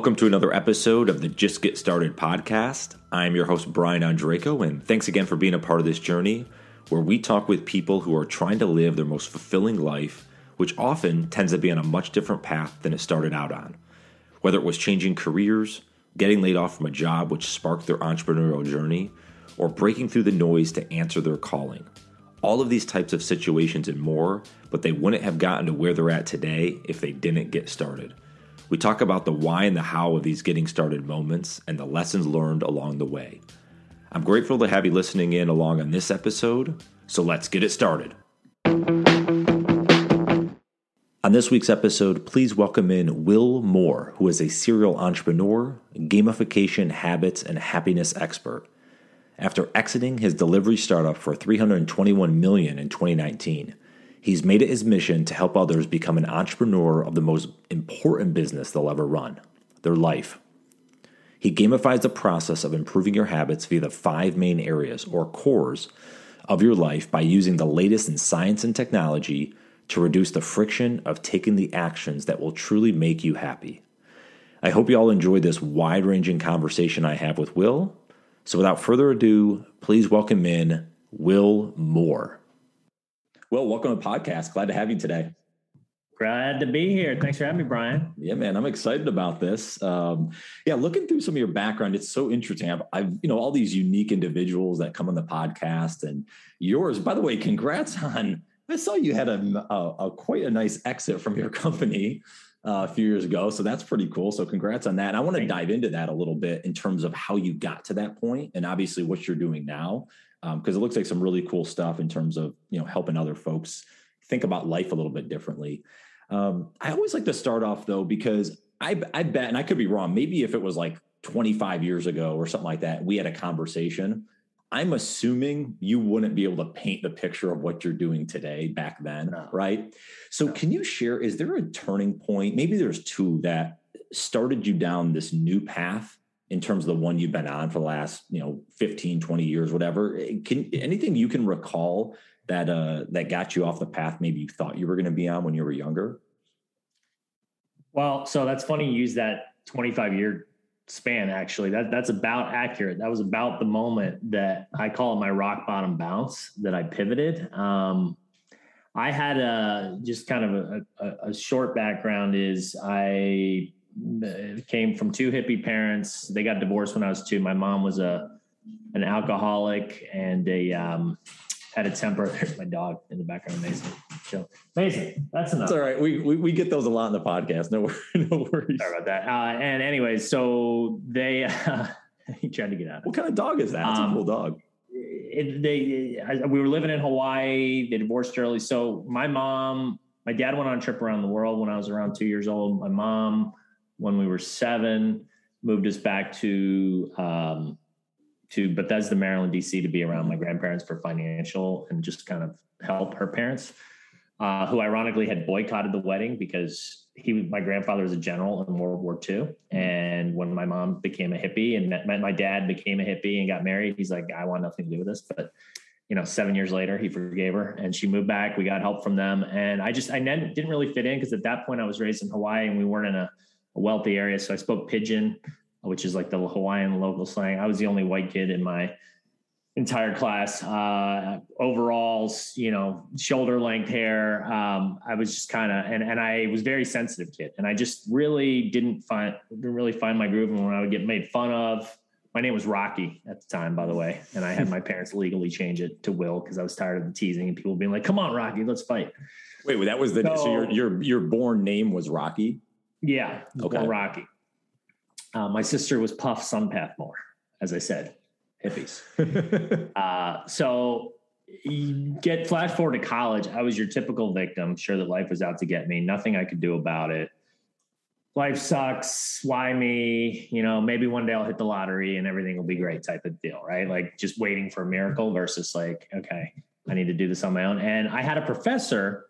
Welcome 0.00 0.16
to 0.16 0.26
another 0.26 0.54
episode 0.54 1.10
of 1.10 1.20
the 1.20 1.28
Just 1.28 1.60
Get 1.60 1.76
Started 1.76 2.16
podcast. 2.16 2.96
I'm 3.12 3.36
your 3.36 3.44
host, 3.44 3.70
Brian 3.70 4.00
Andreco, 4.00 4.66
and 4.66 4.82
thanks 4.82 5.08
again 5.08 5.26
for 5.26 5.36
being 5.36 5.52
a 5.52 5.58
part 5.58 5.78
of 5.78 5.84
this 5.84 5.98
journey 5.98 6.46
where 6.88 7.02
we 7.02 7.18
talk 7.18 7.50
with 7.50 7.66
people 7.66 8.00
who 8.00 8.16
are 8.16 8.24
trying 8.24 8.58
to 8.60 8.66
live 8.66 8.96
their 8.96 9.04
most 9.04 9.28
fulfilling 9.28 9.78
life, 9.78 10.26
which 10.56 10.72
often 10.78 11.28
tends 11.28 11.52
to 11.52 11.58
be 11.58 11.70
on 11.70 11.76
a 11.76 11.82
much 11.82 12.12
different 12.12 12.42
path 12.42 12.78
than 12.80 12.94
it 12.94 13.00
started 13.00 13.34
out 13.34 13.52
on. 13.52 13.76
Whether 14.40 14.56
it 14.56 14.64
was 14.64 14.78
changing 14.78 15.16
careers, 15.16 15.82
getting 16.16 16.40
laid 16.40 16.56
off 16.56 16.78
from 16.78 16.86
a 16.86 16.90
job 16.90 17.30
which 17.30 17.50
sparked 17.50 17.86
their 17.86 17.98
entrepreneurial 17.98 18.64
journey, 18.64 19.10
or 19.58 19.68
breaking 19.68 20.08
through 20.08 20.22
the 20.22 20.32
noise 20.32 20.72
to 20.72 20.90
answer 20.90 21.20
their 21.20 21.36
calling. 21.36 21.84
All 22.40 22.62
of 22.62 22.70
these 22.70 22.86
types 22.86 23.12
of 23.12 23.22
situations 23.22 23.86
and 23.86 24.00
more, 24.00 24.44
but 24.70 24.80
they 24.80 24.92
wouldn't 24.92 25.24
have 25.24 25.36
gotten 25.36 25.66
to 25.66 25.74
where 25.74 25.92
they're 25.92 26.08
at 26.08 26.24
today 26.24 26.78
if 26.84 27.02
they 27.02 27.12
didn't 27.12 27.50
get 27.50 27.68
started. 27.68 28.14
We 28.70 28.78
talk 28.78 29.00
about 29.00 29.24
the 29.24 29.32
why 29.32 29.64
and 29.64 29.76
the 29.76 29.82
how 29.82 30.14
of 30.14 30.22
these 30.22 30.42
getting 30.42 30.68
started 30.68 31.04
moments 31.04 31.60
and 31.66 31.76
the 31.76 31.84
lessons 31.84 32.24
learned 32.24 32.62
along 32.62 32.98
the 32.98 33.04
way. 33.04 33.40
I'm 34.12 34.22
grateful 34.22 34.60
to 34.60 34.68
have 34.68 34.86
you 34.86 34.92
listening 34.92 35.32
in 35.32 35.48
along 35.48 35.80
on 35.80 35.90
this 35.90 36.08
episode, 36.08 36.80
so 37.08 37.20
let's 37.20 37.48
get 37.48 37.64
it 37.64 37.70
started. 37.70 38.14
On 41.24 41.32
this 41.32 41.50
week's 41.50 41.68
episode, 41.68 42.24
please 42.26 42.54
welcome 42.54 42.92
in 42.92 43.24
Will 43.24 43.60
Moore, 43.60 44.14
who 44.18 44.28
is 44.28 44.40
a 44.40 44.48
serial 44.48 44.96
entrepreneur, 44.98 45.80
gamification 45.96 46.92
habits, 46.92 47.42
and 47.42 47.58
happiness 47.58 48.16
expert. 48.16 48.68
After 49.36 49.68
exiting 49.74 50.18
his 50.18 50.32
delivery 50.32 50.76
startup 50.76 51.16
for 51.16 51.34
321 51.34 52.38
million 52.38 52.78
in 52.78 52.88
2019, 52.88 53.74
he's 54.20 54.44
made 54.44 54.62
it 54.62 54.68
his 54.68 54.84
mission 54.84 55.24
to 55.24 55.34
help 55.34 55.56
others 55.56 55.86
become 55.86 56.18
an 56.18 56.26
entrepreneur 56.26 57.02
of 57.02 57.14
the 57.14 57.20
most 57.20 57.48
important 57.70 58.34
business 58.34 58.70
they'll 58.70 58.90
ever 58.90 59.06
run, 59.06 59.40
their 59.82 59.96
life. 59.96 60.38
He 61.38 61.52
gamifies 61.52 62.02
the 62.02 62.10
process 62.10 62.64
of 62.64 62.74
improving 62.74 63.14
your 63.14 63.26
habits 63.26 63.64
via 63.64 63.80
the 63.80 63.90
five 63.90 64.36
main 64.36 64.60
areas 64.60 65.06
or 65.06 65.24
cores 65.24 65.88
of 66.44 66.62
your 66.62 66.74
life 66.74 67.10
by 67.10 67.20
using 67.20 67.56
the 67.56 67.64
latest 67.64 68.08
in 68.08 68.18
science 68.18 68.62
and 68.62 68.76
technology 68.76 69.54
to 69.88 70.00
reduce 70.00 70.30
the 70.30 70.40
friction 70.40 71.00
of 71.04 71.22
taking 71.22 71.56
the 71.56 71.72
actions 71.72 72.26
that 72.26 72.40
will 72.40 72.52
truly 72.52 72.92
make 72.92 73.24
you 73.24 73.34
happy. 73.34 73.82
I 74.62 74.70
hope 74.70 74.90
you 74.90 74.96
all 74.96 75.10
enjoyed 75.10 75.42
this 75.42 75.62
wide 75.62 76.04
ranging 76.04 76.38
conversation 76.38 77.04
I 77.04 77.14
have 77.14 77.38
with 77.38 77.56
Will. 77.56 77.96
So, 78.44 78.58
without 78.58 78.80
further 78.80 79.10
ado, 79.10 79.64
please 79.80 80.10
welcome 80.10 80.44
in 80.44 80.86
Will 81.10 81.72
Moore. 81.76 82.39
Will, 83.50 83.66
welcome 83.66 83.90
to 83.90 83.96
the 83.96 84.08
podcast. 84.08 84.52
Glad 84.52 84.68
to 84.68 84.74
have 84.74 84.90
you 84.90 84.96
today. 84.96 85.32
Glad 86.16 86.60
to 86.60 86.66
be 86.66 86.90
here. 86.90 87.18
Thanks 87.20 87.38
for 87.38 87.46
having 87.46 87.58
me, 87.58 87.64
Brian. 87.64 88.12
Yeah, 88.16 88.34
man, 88.34 88.56
I'm 88.56 88.64
excited 88.64 89.08
about 89.08 89.40
this. 89.40 89.82
Um, 89.82 90.30
yeah, 90.64 90.74
looking 90.74 91.08
through 91.08 91.20
some 91.20 91.34
of 91.34 91.38
your 91.38 91.48
background, 91.48 91.96
it's 91.96 92.12
so 92.12 92.30
interesting. 92.30 92.70
I've, 92.70 92.82
I've, 92.92 93.18
you 93.22 93.28
know, 93.28 93.38
all 93.38 93.50
these 93.50 93.74
unique 93.74 94.12
individuals 94.12 94.78
that 94.78 94.94
come 94.94 95.08
on 95.08 95.16
the 95.16 95.24
podcast, 95.24 96.04
and 96.04 96.28
yours. 96.60 97.00
By 97.00 97.14
the 97.14 97.20
way, 97.20 97.36
congrats 97.36 98.00
on 98.02 98.42
I 98.70 98.76
saw 98.76 98.94
you 98.94 99.14
had 99.14 99.28
a, 99.28 99.66
a, 99.68 100.06
a 100.06 100.10
quite 100.12 100.44
a 100.44 100.50
nice 100.50 100.80
exit 100.84 101.20
from 101.20 101.36
your 101.36 101.50
company 101.50 102.22
uh, 102.64 102.86
a 102.88 102.94
few 102.94 103.04
years 103.04 103.24
ago, 103.24 103.50
so 103.50 103.64
that's 103.64 103.82
pretty 103.82 104.06
cool. 104.06 104.30
So 104.30 104.46
congrats 104.46 104.86
on 104.86 104.94
that. 104.96 105.08
And 105.08 105.16
I 105.16 105.20
want 105.20 105.38
to 105.38 105.46
dive 105.46 105.70
into 105.70 105.88
that 105.88 106.08
a 106.08 106.12
little 106.12 106.36
bit 106.36 106.64
in 106.64 106.72
terms 106.72 107.02
of 107.02 107.12
how 107.14 107.34
you 107.34 107.54
got 107.54 107.84
to 107.86 107.94
that 107.94 108.20
point, 108.20 108.52
and 108.54 108.64
obviously 108.64 109.02
what 109.02 109.26
you're 109.26 109.36
doing 109.36 109.66
now, 109.66 110.06
because 110.42 110.76
um, 110.76 110.76
it 110.76 110.78
looks 110.78 110.96
like 110.96 111.06
some 111.06 111.22
really 111.22 111.42
cool 111.42 111.64
stuff 111.64 112.00
in 112.00 112.08
terms 112.08 112.36
of 112.36 112.54
you 112.70 112.78
know 112.78 112.84
helping 112.84 113.16
other 113.16 113.34
folks 113.34 113.84
think 114.26 114.44
about 114.44 114.66
life 114.66 114.92
a 114.92 114.94
little 114.94 115.12
bit 115.12 115.28
differently. 115.28 115.82
Um, 116.30 116.70
I 116.80 116.92
always 116.92 117.14
like 117.14 117.24
to 117.24 117.34
start 117.34 117.62
off 117.62 117.86
though 117.86 118.04
because 118.04 118.60
I, 118.80 119.00
I 119.12 119.24
bet, 119.24 119.48
and 119.48 119.58
I 119.58 119.62
could 119.62 119.78
be 119.78 119.86
wrong. 119.86 120.14
Maybe 120.14 120.42
if 120.42 120.54
it 120.54 120.62
was 120.62 120.76
like 120.76 120.98
25 121.22 121.82
years 121.82 122.06
ago 122.06 122.36
or 122.36 122.46
something 122.46 122.64
like 122.64 122.80
that, 122.80 123.04
we 123.04 123.16
had 123.16 123.26
a 123.26 123.32
conversation 123.32 124.26
I'm 124.72 124.92
assuming 124.92 125.76
you 125.80 125.98
wouldn't 125.98 126.34
be 126.34 126.44
able 126.44 126.64
to 126.64 126.70
paint 126.70 127.02
the 127.02 127.10
picture 127.10 127.50
of 127.50 127.60
what 127.60 127.82
you're 127.82 127.92
doing 127.92 128.26
today 128.26 128.68
back 128.68 129.02
then, 129.02 129.30
no. 129.30 129.48
right? 129.52 129.94
So, 130.30 130.46
no. 130.46 130.52
can 130.52 130.70
you 130.70 130.84
share? 130.84 131.18
Is 131.18 131.36
there 131.36 131.56
a 131.56 131.62
turning 131.62 132.18
point? 132.18 132.54
Maybe 132.54 132.76
there's 132.76 133.02
two 133.02 133.40
that 133.42 133.78
started 134.12 134.66
you 134.66 134.74
down 134.74 135.12
this 135.12 135.32
new 135.32 135.60
path 135.60 136.16
in 136.50 136.60
terms 136.60 136.84
of 136.84 136.88
the 136.88 137.00
one 137.00 137.18
you've 137.18 137.32
been 137.32 137.46
on 137.46 137.70
for 137.70 137.78
the 137.78 137.84
last, 137.84 138.24
you 138.28 138.40
know, 138.40 138.60
15, 138.78 139.20
20 139.20 139.44
years, 139.44 139.72
whatever. 139.72 140.18
Can 140.44 140.68
anything 140.74 141.16
you 141.16 141.28
can 141.28 141.46
recall 141.46 142.16
that 142.48 142.68
uh 142.68 143.04
that 143.10 143.28
got 143.28 143.54
you 143.54 143.64
off 143.64 143.78
the 143.78 143.86
path 143.86 144.20
maybe 144.20 144.40
you 144.40 144.48
thought 144.48 144.76
you 144.76 144.86
were 144.86 144.96
going 144.96 145.04
to 145.04 145.10
be 145.12 145.28
on 145.28 145.44
when 145.44 145.54
you 145.54 145.64
were 145.64 145.72
younger? 145.72 146.20
Well, 147.92 148.26
so 148.26 148.44
that's 148.44 148.64
funny 148.64 148.86
you 148.86 148.92
use 148.92 149.14
that 149.14 149.54
25 149.66 150.14
year 150.14 150.46
span 150.90 151.30
actually 151.30 151.70
that 151.70 151.88
that's 151.88 152.08
about 152.08 152.52
accurate 152.52 152.98
that 152.98 153.08
was 153.08 153.20
about 153.20 153.60
the 153.60 153.64
moment 153.64 154.18
that 154.28 154.66
i 154.76 154.88
call 154.88 155.16
it 155.16 155.20
my 155.20 155.30
rock 155.30 155.64
bottom 155.64 155.96
bounce 155.96 156.50
that 156.60 156.74
i 156.74 156.82
pivoted 156.82 157.48
um, 157.52 158.16
i 158.96 159.12
had 159.12 159.38
a 159.38 159.96
just 160.02 160.26
kind 160.26 160.44
of 160.44 160.54
a, 160.54 160.80
a, 160.98 161.28
a, 161.28 161.34
short 161.34 161.76
background 161.76 162.34
is 162.34 162.74
i 162.84 163.72
came 164.66 164.96
from 164.96 165.10
two 165.10 165.30
hippie 165.30 165.62
parents 165.62 166.28
they 166.28 166.42
got 166.42 166.60
divorced 166.60 166.94
when 166.94 167.02
i 167.02 167.08
was 167.08 167.22
two 167.24 167.40
my 167.40 167.54
mom 167.54 167.82
was 167.82 167.98
a 167.98 168.30
an 168.94 169.04
alcoholic 169.04 170.08
and 170.12 170.48
a 170.48 170.72
um, 170.72 171.18
had 171.74 171.86
a 171.86 171.90
temper. 171.90 172.26
There's 172.40 172.58
my 172.58 172.64
dog 172.64 173.00
in 173.10 173.18
the 173.18 173.24
background, 173.24 173.62
Mason. 173.62 173.92
So, 174.24 174.48
Mason, 174.76 175.28
that's 175.32 175.52
enough. 175.52 175.68
That's 175.68 175.72
all 175.72 175.84
right. 175.84 176.00
We, 176.00 176.18
we, 176.18 176.36
we 176.36 176.52
get 176.52 176.70
those 176.70 176.86
a 176.86 176.90
lot 176.90 177.06
in 177.06 177.12
the 177.12 177.20
podcast. 177.20 177.70
No, 177.70 177.82
no 178.14 178.48
worries. 178.50 178.78
Sorry 178.78 178.96
about 178.96 179.06
that. 179.06 179.28
Uh, 179.28 179.60
and 179.60 179.82
anyways, 179.82 180.28
so 180.28 181.00
they 181.06 181.44
uh, 181.44 181.86
he 182.40 182.48
tried 182.48 182.70
to 182.70 182.76
get 182.76 182.88
out. 182.88 183.06
What 183.06 183.14
kind 183.14 183.28
of 183.28 183.34
dog 183.34 183.60
is 183.60 183.72
that? 183.72 183.88
It's 183.88 183.98
um, 183.98 184.10
a 184.10 184.14
cool 184.14 184.24
dog. 184.24 184.60
It, 184.92 185.62
they 185.62 186.20
I, 186.20 186.46
we 186.46 186.60
were 186.60 186.68
living 186.68 186.90
in 186.90 187.00
Hawaii. 187.00 187.88
They 187.88 187.98
divorced 187.98 188.36
early. 188.38 188.58
So 188.58 189.04
my 189.08 189.28
mom, 189.28 190.00
my 190.26 190.32
dad 190.32 190.56
went 190.56 190.68
on 190.68 190.78
a 190.78 190.80
trip 190.80 191.00
around 191.00 191.22
the 191.22 191.28
world 191.28 191.60
when 191.60 191.68
I 191.68 191.76
was 191.76 191.88
around 191.88 192.16
two 192.16 192.26
years 192.26 192.48
old. 192.48 192.80
My 192.80 192.88
mom, 192.88 193.52
when 194.00 194.18
we 194.18 194.26
were 194.26 194.38
seven, 194.38 195.26
moved 195.62 195.86
us 195.86 195.98
back 195.98 196.32
to 196.38 197.12
um, 197.18 197.78
to 198.48 198.74
Bethesda, 198.74 199.14
Maryland, 199.14 199.52
DC, 199.52 199.80
to 199.82 199.88
be 199.88 200.02
around 200.02 200.26
my 200.26 200.34
grandparents 200.34 200.82
for 200.82 200.96
financial 201.00 201.86
and 201.90 202.02
just 202.02 202.26
kind 202.26 202.42
of 202.42 202.56
help 202.82 203.14
her 203.14 203.28
parents, 203.28 203.72
uh, 204.40 204.66
who 204.66 204.80
ironically 204.80 205.28
had 205.28 205.46
boycotted 205.46 205.92
the 205.92 205.98
wedding 205.98 206.36
because 206.36 207.06
he, 207.14 207.32
my 207.32 207.60
grandfather 207.60 208.02
was 208.02 208.12
a 208.12 208.16
general 208.16 208.64
in 208.64 208.76
World 208.76 209.02
War 209.02 209.20
II. 209.28 209.50
And 209.70 210.34
when 210.34 210.52
my 210.52 210.64
mom 210.64 210.98
became 211.00 211.32
a 211.32 211.36
hippie 211.36 211.76
and 211.76 211.90
met, 211.90 212.06
my 212.08 212.32
dad 212.32 212.66
became 212.66 212.98
a 212.98 213.04
hippie 213.04 213.38
and 213.38 213.48
got 213.48 213.62
married, 213.62 213.94
he's 213.96 214.10
like, 214.10 214.24
I 214.36 214.46
want 214.46 214.62
nothing 214.62 214.86
to 214.86 214.90
do 214.90 214.98
with 214.98 215.06
this. 215.06 215.22
But 215.22 215.52
you 216.08 216.16
know, 216.16 216.24
seven 216.24 216.56
years 216.56 216.72
later, 216.72 216.98
he 216.98 217.08
forgave 217.08 217.52
her 217.52 217.76
and 217.78 217.94
she 217.94 218.08
moved 218.08 218.26
back. 218.26 218.56
We 218.56 218.64
got 218.64 218.80
help 218.80 219.04
from 219.04 219.14
them. 219.14 219.44
And 219.44 219.80
I 219.80 219.92
just, 219.92 220.10
I 220.10 220.18
didn't 220.18 220.68
really 220.68 220.92
fit 220.92 221.06
in 221.06 221.20
because 221.20 221.32
at 221.32 221.44
that 221.44 221.66
point 221.66 221.80
I 221.80 221.84
was 221.84 222.00
raised 222.00 222.24
in 222.24 222.30
Hawaii 222.30 222.66
and 222.66 222.76
we 222.76 222.84
weren't 222.84 223.06
in 223.06 223.14
a, 223.14 223.30
a 223.76 223.80
wealthy 223.80 224.16
area. 224.16 224.38
So 224.38 224.52
I 224.54 224.56
spoke 224.56 224.88
pidgin 224.88 225.38
which 225.82 226.04
is 226.04 226.14
like 226.14 226.30
the 226.30 226.38
Hawaiian 226.38 227.00
local 227.00 227.26
slang. 227.26 227.58
I 227.58 227.66
was 227.66 227.78
the 227.78 227.86
only 227.86 228.04
white 228.04 228.30
kid 228.30 228.50
in 228.50 228.62
my 228.62 228.94
entire 229.76 230.14
class. 230.14 230.62
Uh, 230.62 231.40
overalls, 231.58 232.52
you 232.56 232.70
know, 232.70 233.06
shoulder 233.18 233.60
length 233.60 233.88
hair. 233.88 234.44
Um, 234.52 234.98
I 235.06 235.14
was 235.14 235.34
just 235.34 235.48
kind 235.48 235.72
of, 235.72 235.90
and, 235.90 236.02
and 236.02 236.20
I 236.20 236.48
was 236.48 236.62
very 236.62 236.84
sensitive 236.84 237.32
kid. 237.34 237.52
And 237.56 237.66
I 237.66 237.74
just 237.74 238.04
really 238.10 238.62
didn't 238.62 239.02
find, 239.02 239.34
didn't 239.48 239.74
really 239.74 239.92
find 239.92 240.18
my 240.18 240.26
groove. 240.26 240.50
And 240.50 240.64
when 240.64 240.74
I 240.74 240.80
would 240.80 240.90
get 240.90 241.06
made 241.06 241.28
fun 241.28 241.50
of, 241.50 241.96
my 242.34 242.40
name 242.40 242.54
was 242.54 242.66
Rocky 242.66 243.22
at 243.28 243.40
the 243.40 243.48
time, 243.48 243.74
by 243.74 243.86
the 243.86 243.94
way. 243.94 244.20
And 244.34 244.44
I 244.44 244.52
had 244.52 244.68
my 244.68 244.80
parents 244.80 245.14
legally 245.14 245.50
change 245.50 245.80
it 245.80 246.02
to 246.04 246.12
Will 246.12 246.40
because 246.40 246.58
I 246.58 246.62
was 246.62 246.76
tired 246.76 246.98
of 247.02 247.08
the 247.08 247.12
teasing 247.12 247.48
and 247.48 247.56
people 247.56 247.74
being 247.74 247.90
like, 247.90 248.04
come 248.04 248.20
on, 248.20 248.34
Rocky, 248.34 248.62
let's 248.62 248.82
fight. 248.82 249.12
Wait, 249.64 249.84
that 249.84 249.98
was 249.98 250.12
the, 250.12 250.22
so, 250.22 250.36
so 250.36 250.52
your, 250.52 250.70
your, 250.70 251.02
your 251.02 251.20
born 251.20 251.64
name 251.64 251.90
was 251.90 252.08
Rocky? 252.08 252.60
Yeah. 253.02 253.42
Okay. 253.60 253.86
Rocky. 253.86 254.26
Uh, 255.32 255.48
my 255.48 255.62
sister 255.62 255.98
was 255.98 256.12
Puff 256.12 256.42
Sunpath 256.42 256.92
Moore, 256.98 257.14
as 257.60 257.72
I 257.72 257.78
said, 257.78 258.16
hippies. 258.64 259.00
uh, 259.96 260.46
so 260.46 261.12
you 261.64 262.16
get 262.20 262.46
flash 262.46 262.72
forward 262.72 263.00
to 263.00 263.06
college. 263.06 263.46
I 263.48 263.62
was 263.62 263.78
your 263.78 263.86
typical 263.86 264.32
victim, 264.32 264.76
sure 264.76 264.96
that 264.96 265.08
life 265.08 265.30
was 265.30 265.42
out 265.42 265.58
to 265.58 265.66
get 265.66 265.88
me. 265.88 266.00
Nothing 266.00 266.36
I 266.36 266.44
could 266.44 266.60
do 266.60 266.74
about 266.74 267.10
it. 267.10 267.30
Life 268.36 268.58
sucks. 268.58 269.40
Why 269.42 269.72
me? 269.72 270.48
You 270.50 270.62
know, 270.62 270.80
maybe 270.80 271.06
one 271.06 271.26
day 271.26 271.32
I'll 271.32 271.44
hit 271.44 271.58
the 271.58 271.64
lottery 271.64 272.16
and 272.16 272.26
everything 272.26 272.56
will 272.56 272.64
be 272.64 272.76
great 272.76 273.02
type 273.02 273.24
of 273.24 273.40
deal, 273.42 273.60
right? 273.66 273.88
Like 273.88 274.18
just 274.18 274.38
waiting 274.38 274.70
for 274.70 274.82
a 274.82 274.86
miracle 274.86 275.32
versus 275.32 275.74
like, 275.74 276.08
okay, 276.14 276.52
I 276.88 276.94
need 276.94 277.06
to 277.06 277.12
do 277.12 277.28
this 277.28 277.42
on 277.44 277.52
my 277.52 277.64
own. 277.64 277.78
And 277.78 278.08
I 278.08 278.22
had 278.22 278.38
a 278.38 278.42
professor 278.42 279.26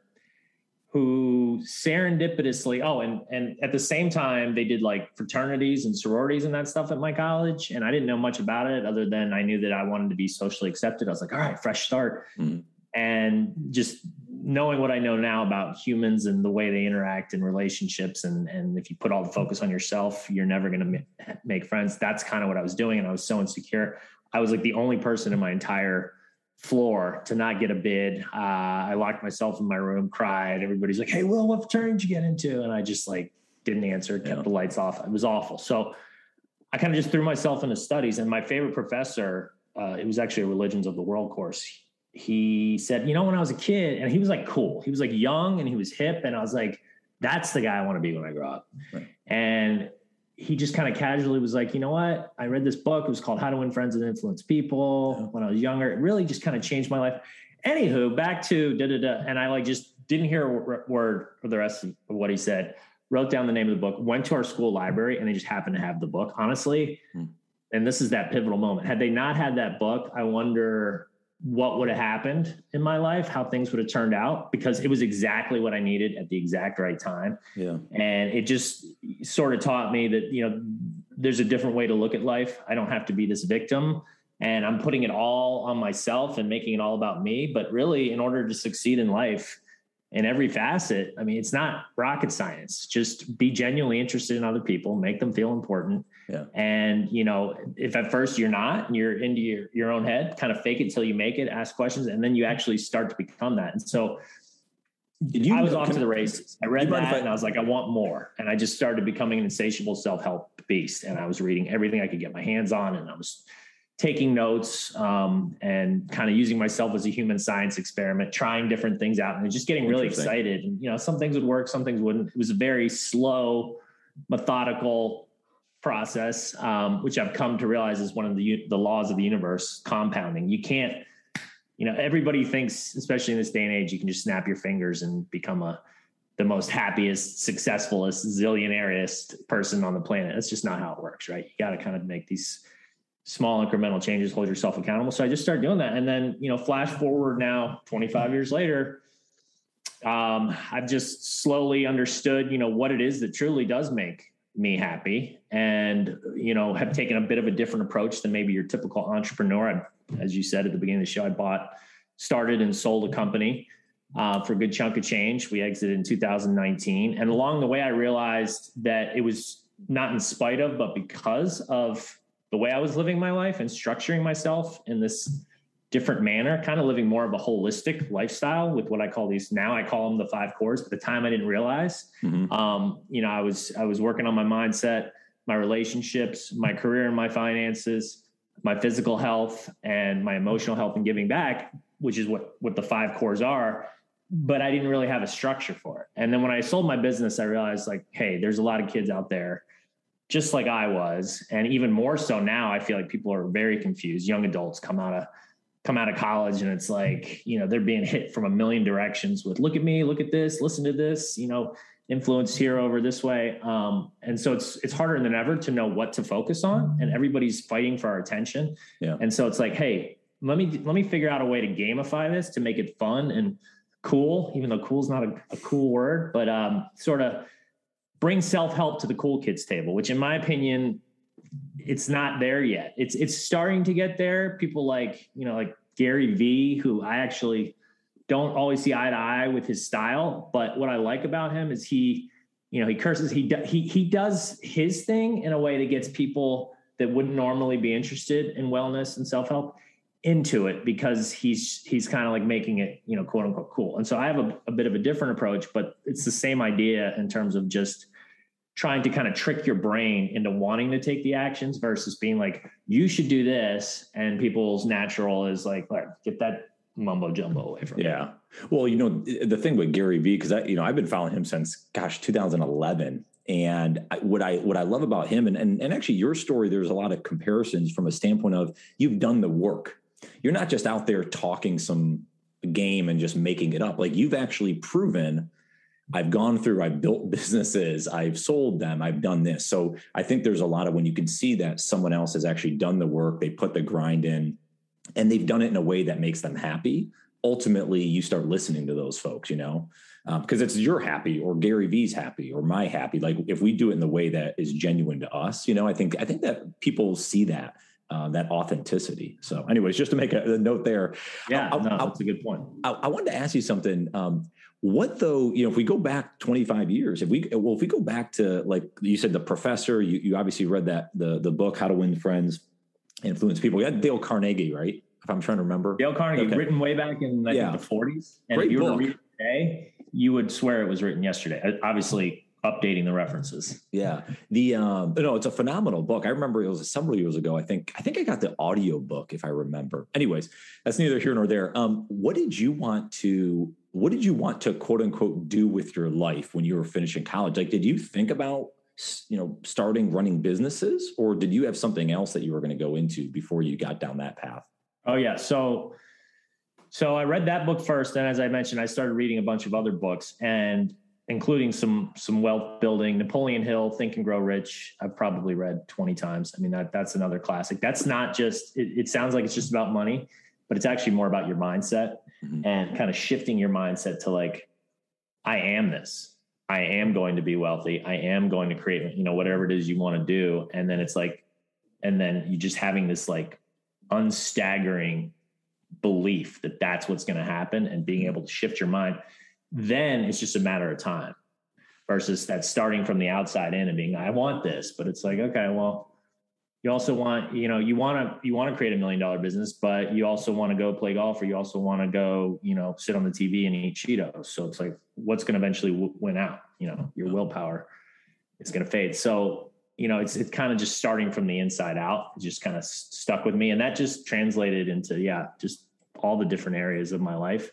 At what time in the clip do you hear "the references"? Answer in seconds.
333.05-333.83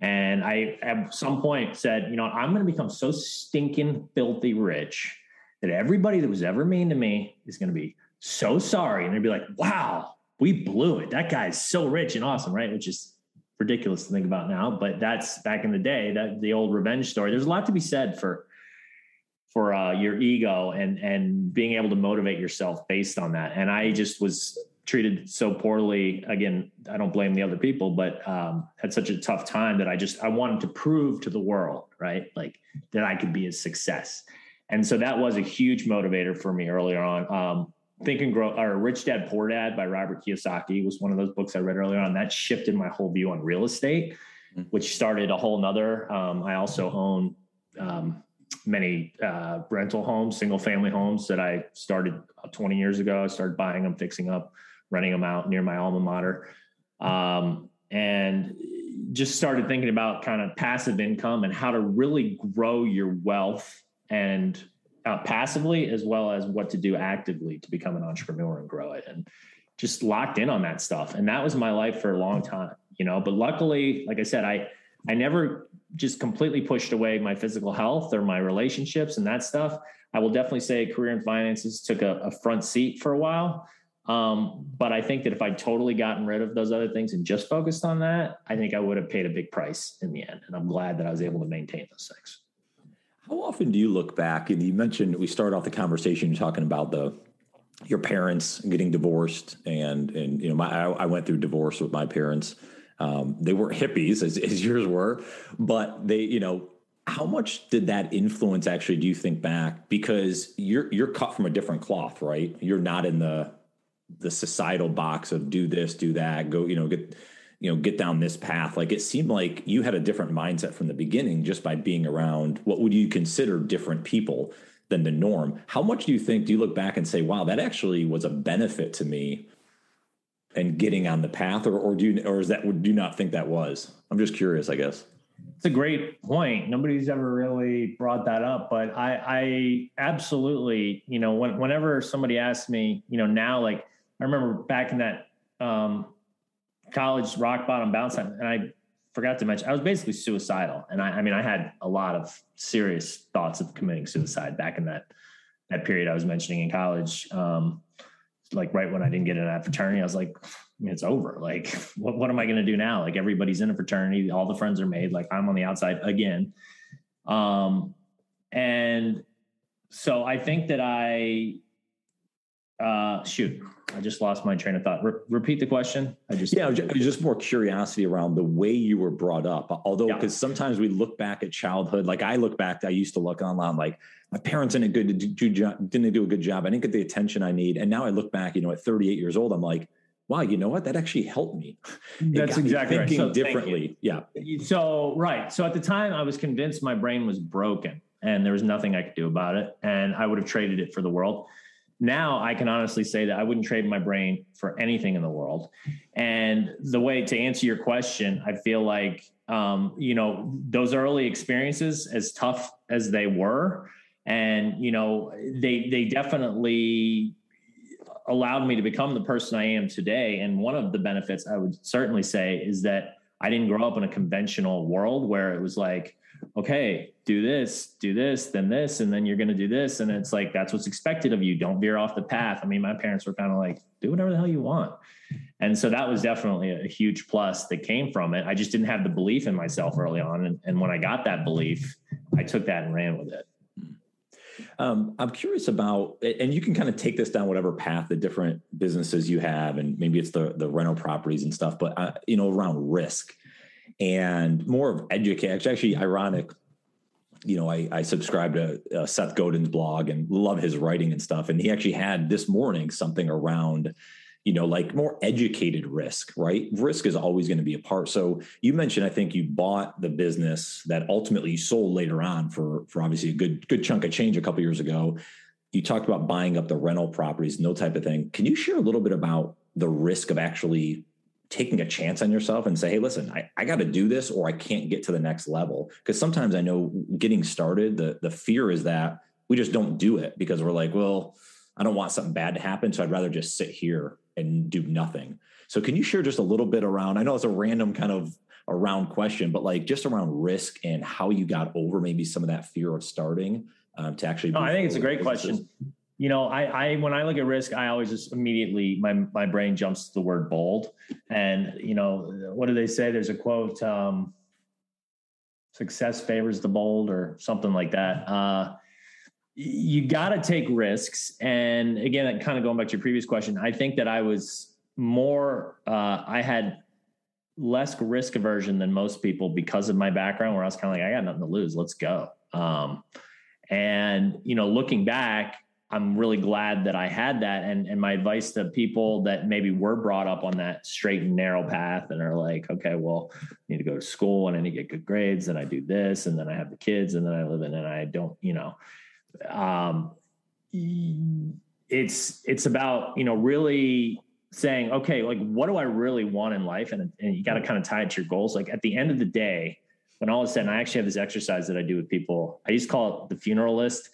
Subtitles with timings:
[0.00, 4.54] And I, at some point, said, you know, I'm going to become so stinking filthy
[4.54, 5.18] rich
[5.60, 9.04] that everybody that was ever mean to me is going to be so sorry.
[9.04, 11.10] And they'd be like, wow, we blew it.
[11.10, 12.72] That guy's so rich and awesome, right?
[12.72, 13.12] Which is
[13.58, 17.10] ridiculous to think about now, but that's back in the day, that the old revenge
[17.10, 17.30] story.
[17.30, 18.46] There's a lot to be said for
[19.50, 23.52] for uh, your ego and and being able to motivate yourself based on that.
[23.56, 28.20] And I just was treated so poorly again i don't blame the other people but
[28.28, 31.38] um, had such a tough time that i just i wanted to prove to the
[31.38, 34.24] world right like that i could be a success
[34.68, 38.50] and so that was a huge motivator for me earlier on um, think and grow
[38.58, 41.76] or rich dad poor dad by robert kiyosaki was one of those books i read
[41.76, 44.16] earlier on that shifted my whole view on real estate
[44.56, 44.62] mm-hmm.
[44.70, 47.34] which started a whole nother um, i also own
[47.78, 48.22] um,
[48.66, 52.20] many uh, rental homes single family homes that i started
[52.50, 54.52] 20 years ago i started buying them fixing up
[54.94, 56.48] renting them out near my alma mater.
[57.00, 58.54] Um, and
[59.12, 63.82] just started thinking about kind of passive income and how to really grow your wealth
[64.08, 64.62] and
[65.04, 68.92] uh, passively as well as what to do actively to become an entrepreneur and grow
[68.92, 69.28] it and
[69.76, 72.74] just locked in on that stuff and that was my life for a long time
[72.96, 74.66] you know but luckily like i said i
[75.08, 79.78] i never just completely pushed away my physical health or my relationships and that stuff
[80.14, 83.68] i will definitely say career and finances took a, a front seat for a while
[84.06, 87.24] um, but I think that if I'd totally gotten rid of those other things and
[87.24, 90.28] just focused on that, I think I would have paid a big price in the
[90.28, 90.42] end.
[90.46, 92.40] And I'm glad that I was able to maintain those things.
[93.28, 96.62] How often do you look back and you mentioned we started off the conversation talking
[96.62, 97.14] about the
[97.86, 101.92] your parents getting divorced and and you know my I, I went through divorce with
[101.92, 102.56] my parents.
[103.00, 105.22] Um, they weren't hippies as, as yours were,
[105.58, 106.70] but they you know
[107.06, 111.44] how much did that influence actually do you think back because you're you're cut from
[111.44, 113.52] a different cloth right you're not in the
[114.20, 117.14] the societal box of do this, do that, go, you know, get,
[117.64, 118.76] you know, get down this path.
[118.76, 122.04] Like it seemed like you had a different mindset from the beginning just by being
[122.04, 124.52] around what would you consider different people
[124.90, 125.58] than the norm.
[125.66, 128.26] How much do you think, do you look back and say, wow, that actually was
[128.26, 129.48] a benefit to me
[130.54, 133.16] and getting on the path or, or do you, or is that, do you not
[133.16, 133.92] think that was?
[134.10, 135.04] I'm just curious, I guess.
[135.56, 136.68] It's a great point.
[136.68, 142.36] Nobody's ever really brought that up, but I, I absolutely, you know, when, whenever somebody
[142.36, 143.86] asks me, you know, now like
[144.20, 145.28] I remember back in that
[145.60, 146.08] um,
[146.92, 148.58] college rock bottom bounce time, and I
[149.14, 152.14] forgot to mention I was basically suicidal, and I, I mean I had a lot
[152.14, 155.04] of serious thoughts of committing suicide back in that
[155.70, 157.28] that period I was mentioning in college.
[157.32, 157.82] Um,
[158.52, 160.48] like right when I didn't get in that fraternity, I was like, I
[160.78, 161.38] mean, it's over.
[161.40, 163.02] Like, what, what am I going to do now?
[163.02, 165.12] Like everybody's in a fraternity, all the friends are made.
[165.12, 166.52] Like I'm on the outside again.
[167.26, 167.94] Um,
[168.52, 169.24] and
[169.90, 171.56] so I think that I
[172.82, 173.62] uh, shoot,
[173.94, 175.04] I just lost my train of thought.
[175.04, 176.16] Re- repeat the question.
[176.30, 179.82] I just yeah, just more curiosity around the way you were brought up.
[179.84, 180.38] Although, because yeah.
[180.38, 183.76] sometimes we look back at childhood, like I look back, I used to look online,
[183.76, 183.98] like
[184.30, 186.66] my parents didn't good do, didn't do a good job.
[186.66, 188.82] I didn't get the attention I need, and now I look back, you know, at
[188.82, 189.88] 38 years old, I'm like,
[190.28, 190.84] wow, you know what?
[190.84, 191.76] That actually helped me.
[192.20, 193.28] That's exactly thinking right.
[193.28, 193.96] So, differently.
[194.00, 194.20] Yeah.
[194.62, 195.52] So right.
[195.52, 198.96] So at the time, I was convinced my brain was broken, and there was nothing
[198.96, 201.46] I could do about it, and I would have traded it for the world
[202.00, 205.28] now I can honestly say that I wouldn't trade my brain for anything in the
[205.28, 205.70] world.
[206.14, 211.26] And the way to answer your question, I feel like, um, you know, those early
[211.26, 213.90] experiences, as tough as they were,
[214.26, 217.34] and you know, they they definitely
[218.26, 220.40] allowed me to become the person I am today.
[220.40, 223.98] And one of the benefits I would certainly say is that I didn't grow up
[223.98, 226.16] in a conventional world where it was like,
[226.56, 230.00] okay, do this, do this, then this, and then you're going to do this.
[230.00, 231.56] And it's like, that's what's expected of you.
[231.56, 232.60] Don't veer off the path.
[232.62, 234.92] I mean, my parents were kind of like, do whatever the hell you want.
[235.60, 238.46] And so that was definitely a huge plus that came from it.
[238.46, 240.46] I just didn't have the belief in myself early on.
[240.46, 241.96] And, and when I got that belief,
[242.36, 243.46] I took that and ran with it.
[244.78, 248.16] Um, I'm curious about, and you can kind of take this down whatever path the
[248.16, 252.12] different businesses you have, and maybe it's the the rental properties and stuff, but uh,
[252.26, 253.34] you know around risk
[254.00, 255.48] and more of educate.
[255.48, 256.50] It's actually ironic.
[257.44, 261.20] You know, I, I subscribe to uh, Seth Godin's blog and love his writing and
[261.20, 261.50] stuff.
[261.50, 263.94] And he actually had this morning something around,
[264.44, 266.68] you know, like more educated risk, right?
[266.72, 268.08] Risk is always going to be a part.
[268.08, 272.48] So you mentioned, I think you bought the business that ultimately you sold later on
[272.48, 275.18] for for obviously a good good chunk of change a couple years ago.
[275.72, 278.30] You talked about buying up the rental properties, no type of thing.
[278.30, 281.04] Can you share a little bit about the risk of actually
[281.54, 284.28] taking a chance on yourself and say, hey, listen, I, I got to do this
[284.28, 285.88] or I can't get to the next level.
[285.98, 290.18] Because sometimes I know getting started, the, the fear is that we just don't do
[290.18, 291.36] it because we're like, well,
[291.76, 292.92] I don't want something bad to happen.
[292.92, 295.38] So I'd rather just sit here and do nothing.
[295.68, 297.18] So can you share just a little bit around?
[297.18, 301.04] I know it's a random kind of around question, but like just around risk and
[301.04, 304.50] how you got over maybe some of that fear of starting um, to actually.
[304.50, 305.68] No, I think it's a great question
[306.16, 309.46] you know, I, I when I look at risk, I always just immediately my my
[309.46, 310.92] brain jumps to the word bold.
[311.28, 313.10] And you know, what do they say?
[313.10, 314.32] There's a quote: um,
[315.72, 318.28] "Success favors the bold," or something like that.
[318.28, 318.76] Uh,
[319.56, 321.32] you got to take risks.
[321.40, 324.74] And again, kind of going back to your previous question, I think that I was
[324.96, 325.80] more.
[325.84, 326.78] Uh, I had
[327.56, 331.00] less risk aversion than most people because of my background, where I was kind of
[331.00, 331.74] like, I got nothing to lose.
[331.74, 332.28] Let's go.
[332.52, 333.02] Um,
[333.68, 335.56] and you know, looking back
[335.94, 337.62] I'm really glad that I had that.
[337.62, 341.36] And, and my advice to people that maybe were brought up on that straight and
[341.36, 344.60] narrow path and are like, okay, well, I need to go to school and I
[344.60, 347.14] need to get good grades and I do this and then I have the kids
[347.14, 348.76] and then I live in and I don't, you know,
[349.48, 350.10] um,
[350.72, 356.64] it's, it's about, you know, really saying, okay, like what do I really want in
[356.64, 356.90] life?
[356.90, 358.56] And, and you got to kind of tie it to your goals.
[358.56, 359.78] Like at the end of the day,
[360.18, 362.60] when all is said, and I actually have this exercise that I do with people,
[362.66, 364.10] I used to call it the funeral list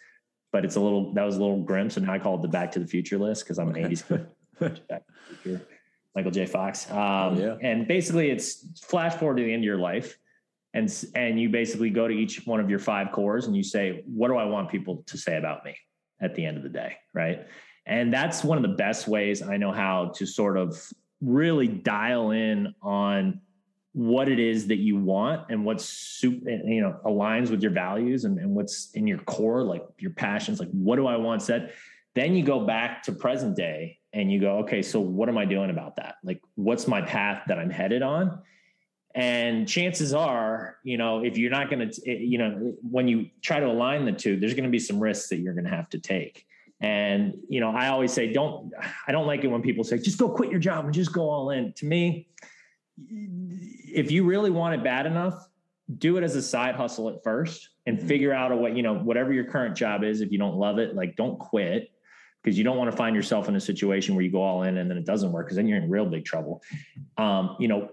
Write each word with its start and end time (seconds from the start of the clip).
but 0.53 0.65
it's 0.65 0.77
a 0.77 0.81
little 0.81 1.13
that 1.15 1.25
was 1.25 1.37
a 1.37 1.41
little 1.41 1.63
grim. 1.63 1.91
So 1.91 2.01
now 2.01 2.13
I 2.13 2.19
call 2.19 2.37
it 2.37 2.43
the 2.43 2.49
Back 2.49 2.73
to 2.73 2.79
the 2.79 2.87
Future 2.87 3.19
list 3.19 3.45
because 3.45 3.59
I'm 3.59 3.69
an 3.69 3.75
'80s 3.75 4.09
Back 4.89 5.07
to 5.07 5.13
the 5.29 5.37
Future, 5.43 5.67
Michael 6.15 6.31
J. 6.31 6.47
Fox. 6.47 6.91
Um, 6.91 7.37
yeah. 7.37 7.57
And 7.63 7.87
basically, 7.87 8.31
it's 8.31 8.81
flash 8.81 9.15
forward 9.15 9.37
to 9.37 9.43
the 9.43 9.53
end 9.53 9.63
of 9.63 9.67
your 9.67 9.79
life, 9.79 10.19
and 10.75 10.93
and 11.15 11.41
you 11.41 11.49
basically 11.49 11.91
go 11.91 12.09
to 12.09 12.15
each 12.15 12.47
one 12.47 12.61
of 12.61 12.71
your 12.71 12.79
five 12.79 13.13
cores 13.13 13.47
and 13.47 13.57
you 13.57 13.63
say, 13.63 14.03
what 14.07 14.29
do 14.29 14.37
I 14.37 14.45
want 14.45 14.71
people 14.71 15.03
to 15.07 15.19
say 15.19 15.37
about 15.37 15.65
me 15.65 15.77
at 16.21 16.35
the 16.35 16.45
end 16.45 16.57
of 16.57 16.63
the 16.63 16.69
day, 16.69 16.97
right? 17.15 17.47
And 17.87 18.13
that's 18.13 18.45
one 18.45 18.59
of 18.59 18.63
the 18.63 18.77
best 18.77 19.09
ways 19.09 19.43
I 19.43 19.57
know 19.57 19.73
how 19.73 20.13
to 20.17 20.27
sort 20.27 20.57
of 20.57 20.81
really 21.21 21.69
dial 21.69 22.31
in 22.31 22.75
on 22.83 23.41
what 23.93 24.29
it 24.29 24.39
is 24.39 24.69
that 24.69 24.77
you 24.77 24.97
want 24.97 25.47
and 25.51 25.65
what's 25.65 25.85
super, 25.85 26.49
you 26.49 26.81
know 26.81 26.99
aligns 27.05 27.51
with 27.51 27.61
your 27.61 27.73
values 27.73 28.25
and, 28.25 28.39
and 28.39 28.55
what's 28.55 28.91
in 28.93 29.07
your 29.07 29.19
core 29.19 29.65
like 29.65 29.85
your 29.99 30.13
passions 30.13 30.61
like 30.61 30.71
what 30.71 30.97
do 30.97 31.07
i 31.07 31.17
want 31.17 31.43
said? 31.43 31.73
Then 32.15 32.35
you 32.35 32.45
go 32.45 32.67
back 32.67 33.05
to 33.05 33.13
present 33.13 33.57
day 33.57 33.99
and 34.13 34.31
you 34.31 34.41
go 34.41 34.59
okay 34.59 34.83
so 34.83 35.01
what 35.01 35.29
am 35.29 35.39
i 35.39 35.45
doing 35.45 35.71
about 35.71 35.97
that? 35.97 36.17
Like 36.23 36.41
what's 36.55 36.87
my 36.87 37.03
path 37.03 37.43
that 37.49 37.59
i'm 37.59 37.71
headed 37.71 38.03
on? 38.03 38.41
And 39.13 39.69
chances 39.69 40.15
are 40.15 40.77
you 40.85 40.97
know 40.97 41.25
if 41.25 41.37
you're 41.37 41.51
not 41.51 41.69
going 41.69 41.91
to 41.91 42.11
eh, 42.11 42.19
you 42.21 42.39
know 42.39 42.75
when 42.83 43.09
you 43.09 43.31
try 43.43 43.59
to 43.59 43.67
align 43.67 44.05
the 44.05 44.13
two 44.13 44.39
there's 44.39 44.55
going 44.55 44.65
to 44.65 44.71
be 44.71 44.79
some 44.79 45.01
risks 45.01 45.31
that 45.31 45.39
you're 45.39 45.55
going 45.55 45.65
to 45.65 45.71
have 45.71 45.89
to 45.91 45.99
take. 45.99 46.47
And 46.81 47.35
you 47.49 47.59
know 47.61 47.71
i 47.71 47.89
always 47.89 48.13
say 48.13 48.33
don't 48.33 48.73
i 49.09 49.11
don't 49.11 49.27
like 49.27 49.43
it 49.43 49.49
when 49.49 49.63
people 49.63 49.83
say 49.83 49.99
just 49.99 50.17
go 50.17 50.29
quit 50.29 50.49
your 50.49 50.61
job 50.61 50.85
and 50.85 50.95
just 50.95 51.13
go 51.13 51.29
all 51.29 51.51
in 51.51 51.73
to 51.75 51.87
me 51.87 52.29
if 52.99 54.11
you 54.11 54.25
really 54.25 54.51
want 54.51 54.75
it 54.75 54.85
bad 54.85 55.07
enough, 55.07 55.49
do 55.99 56.17
it 56.17 56.25
as 56.25 56.37
a 56.37 56.43
side 56.43 56.75
hustle 56.75 57.09
at 57.09 57.23
first 57.23 57.71
and 57.87 57.99
mm-hmm. 57.99 58.07
figure 58.07 58.33
out 58.33 58.53
a 58.53 58.57
way, 58.57 58.73
you 58.75 58.83
know, 58.83 58.95
whatever 58.95 59.33
your 59.33 59.45
current 59.45 59.77
job 59.77 60.05
is, 60.05 60.21
if 60.21 60.31
you 60.31 60.39
don't 60.39 60.57
love 60.57 60.79
it, 60.79 60.95
like 60.95 61.17
don't 61.17 61.39
quit 61.39 61.91
because 62.43 62.57
you 62.57 62.65
don't 62.65 62.77
want 62.77 62.91
to 62.91 62.97
find 62.97 63.15
yourself 63.15 63.49
in 63.49 63.57
a 63.57 63.61
situation 63.61 64.15
where 64.15 64.25
you 64.25 64.31
go 64.31 64.43
all 64.43 64.63
in 64.63 64.79
and 64.79 64.91
then 64.91 64.97
it 64.97 65.05
doesn't 65.05 65.33
work 65.33 65.47
because 65.47 65.57
then 65.57 65.67
you're 65.67 65.79
in 65.79 65.91
real 65.91 66.07
big 66.07 66.25
trouble. 66.25 66.63
Um, 67.19 67.57
you 67.59 67.69
know, 67.69 67.91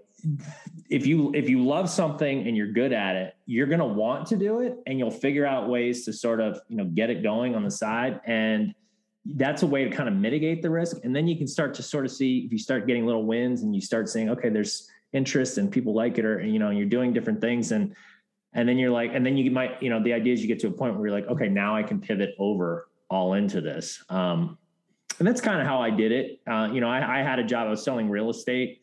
if 0.90 1.06
you 1.06 1.32
if 1.36 1.50
you 1.50 1.64
love 1.64 1.90
something 1.90 2.48
and 2.48 2.56
you're 2.56 2.72
good 2.72 2.94
at 2.94 3.16
it, 3.16 3.36
you're 3.46 3.68
going 3.68 3.80
to 3.80 3.86
want 3.86 4.28
to 4.28 4.36
do 4.36 4.62
it 4.62 4.78
and 4.88 4.98
you'll 4.98 5.12
figure 5.12 5.46
out 5.46 5.70
ways 5.70 6.06
to 6.06 6.14
sort 6.14 6.40
of, 6.40 6.60
you 6.70 6.78
know, 6.78 6.86
get 6.86 7.10
it 7.10 7.24
going 7.24 7.56
on 7.56 7.64
the 7.64 7.72
side 7.72 8.20
and 8.26 8.74
that's 9.36 9.64
a 9.64 9.68
way 9.68 9.84
to 9.84 9.90
kind 9.90 10.08
of 10.08 10.16
mitigate 10.16 10.62
the 10.62 10.70
risk. 10.70 10.98
And 11.04 11.16
then 11.16 11.28
you 11.28 11.38
can 11.38 11.48
start 11.48 11.74
to 11.76 11.84
sort 11.84 12.06
of 12.06 12.12
see 12.12 12.40
if 12.46 12.52
you 12.52 12.58
start 12.58 12.88
getting 12.88 13.06
little 13.06 13.26
wins 13.26 13.64
and 13.64 13.76
you 13.76 13.82
start 13.82 14.10
saying 14.10 14.30
okay 14.30 14.50
there's 14.50 14.90
interest 15.14 15.58
and 15.58 15.72
people 15.72 15.94
like 15.94 16.18
it 16.18 16.26
or 16.26 16.42
you 16.42 16.60
know 16.60 16.70
you're 16.70 16.86
doing 16.86 17.14
different 17.14 17.42
things. 17.42 17.72
And 17.72 17.96
and 18.54 18.68
then 18.68 18.78
you're 18.78 18.92
like 18.92 19.12
and 19.14 19.26
then 19.26 19.38
you 19.38 19.52
might 19.52 19.82
you 19.82 19.90
know 19.90 20.02
the 20.02 20.14
idea 20.14 20.34
is 20.34 20.42
you 20.42 20.48
get 20.48 20.60
to 20.60 20.68
a 20.68 20.72
point 20.72 20.96
where 20.96 21.08
you're 21.08 21.16
like 21.16 21.28
okay 21.28 21.50
now 21.50 21.76
i 21.76 21.84
can 21.84 22.00
pivot 22.00 22.36
over 22.40 22.90
all 23.10 23.34
into 23.34 23.62
this. 23.62 24.04
Um 24.10 24.58
and 25.20 25.28
that's 25.28 25.42
kind 25.42 25.60
of 25.60 25.68
how 25.68 25.82
i 25.82 25.90
did 25.90 26.12
it. 26.12 26.40
Uh 26.48 26.70
you 26.72 26.82
know 26.82 26.90
I, 26.90 27.20
I 27.20 27.24
had 27.24 27.40
a 27.40 27.44
job 27.44 27.68
i 27.68 27.70
was 27.70 27.84
selling 27.84 28.10
real 28.10 28.30
estate 28.30 28.82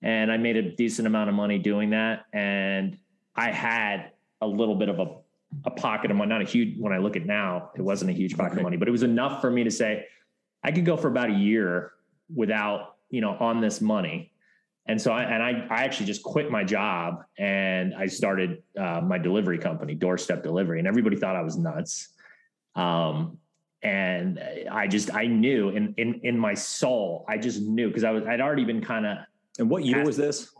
and 0.00 0.32
i 0.32 0.36
made 0.36 0.56
a 0.56 0.62
decent 0.62 1.06
amount 1.06 1.28
of 1.28 1.34
money 1.34 1.58
doing 1.58 1.90
that. 1.90 2.24
And 2.32 2.98
i 3.36 3.50
had 3.50 4.12
a 4.40 4.46
little 4.46 4.74
bit 4.74 4.88
of 4.88 4.98
a 4.98 5.21
a 5.64 5.70
pocket 5.70 6.10
of 6.10 6.16
money 6.16 6.28
not 6.28 6.40
a 6.40 6.44
huge 6.44 6.78
when 6.78 6.92
i 6.92 6.98
look 6.98 7.16
at 7.16 7.26
now 7.26 7.70
it 7.76 7.82
wasn't 7.82 8.10
a 8.10 8.14
huge 8.14 8.36
pocket 8.36 8.56
of 8.56 8.62
money 8.62 8.76
but 8.76 8.88
it 8.88 8.90
was 8.90 9.02
enough 9.02 9.40
for 9.40 9.50
me 9.50 9.62
to 9.64 9.70
say 9.70 10.04
I 10.64 10.72
could 10.72 10.84
go 10.84 10.96
for 10.96 11.08
about 11.08 11.30
a 11.30 11.34
year 11.34 11.92
without, 12.34 12.96
you 13.10 13.20
know, 13.20 13.36
on 13.40 13.60
this 13.60 13.80
money. 13.80 14.32
And 14.86 15.00
so 15.00 15.12
I, 15.12 15.22
and 15.24 15.42
I, 15.42 15.66
I 15.70 15.84
actually 15.84 16.06
just 16.06 16.22
quit 16.22 16.50
my 16.50 16.64
job 16.64 17.24
and 17.38 17.94
I 17.94 18.06
started 18.06 18.62
uh, 18.78 19.00
my 19.00 19.18
delivery 19.18 19.58
company, 19.58 19.94
Doorstep 19.94 20.42
Delivery, 20.42 20.78
and 20.78 20.88
everybody 20.88 21.16
thought 21.16 21.36
I 21.36 21.42
was 21.42 21.56
nuts. 21.56 22.08
Um, 22.74 23.38
and 23.82 24.40
I 24.70 24.86
just 24.86 25.12
I 25.12 25.26
knew 25.26 25.70
in 25.70 25.92
in 25.96 26.20
in 26.22 26.38
my 26.38 26.54
soul, 26.54 27.24
I 27.28 27.36
just 27.36 27.60
knew 27.62 27.88
because 27.88 28.04
I 28.04 28.12
was 28.12 28.24
I'd 28.24 28.40
already 28.40 28.64
been 28.64 28.80
kind 28.80 29.06
of. 29.06 29.18
And 29.58 29.68
what 29.68 29.84
year 29.84 30.04
was 30.04 30.16
this? 30.16 30.54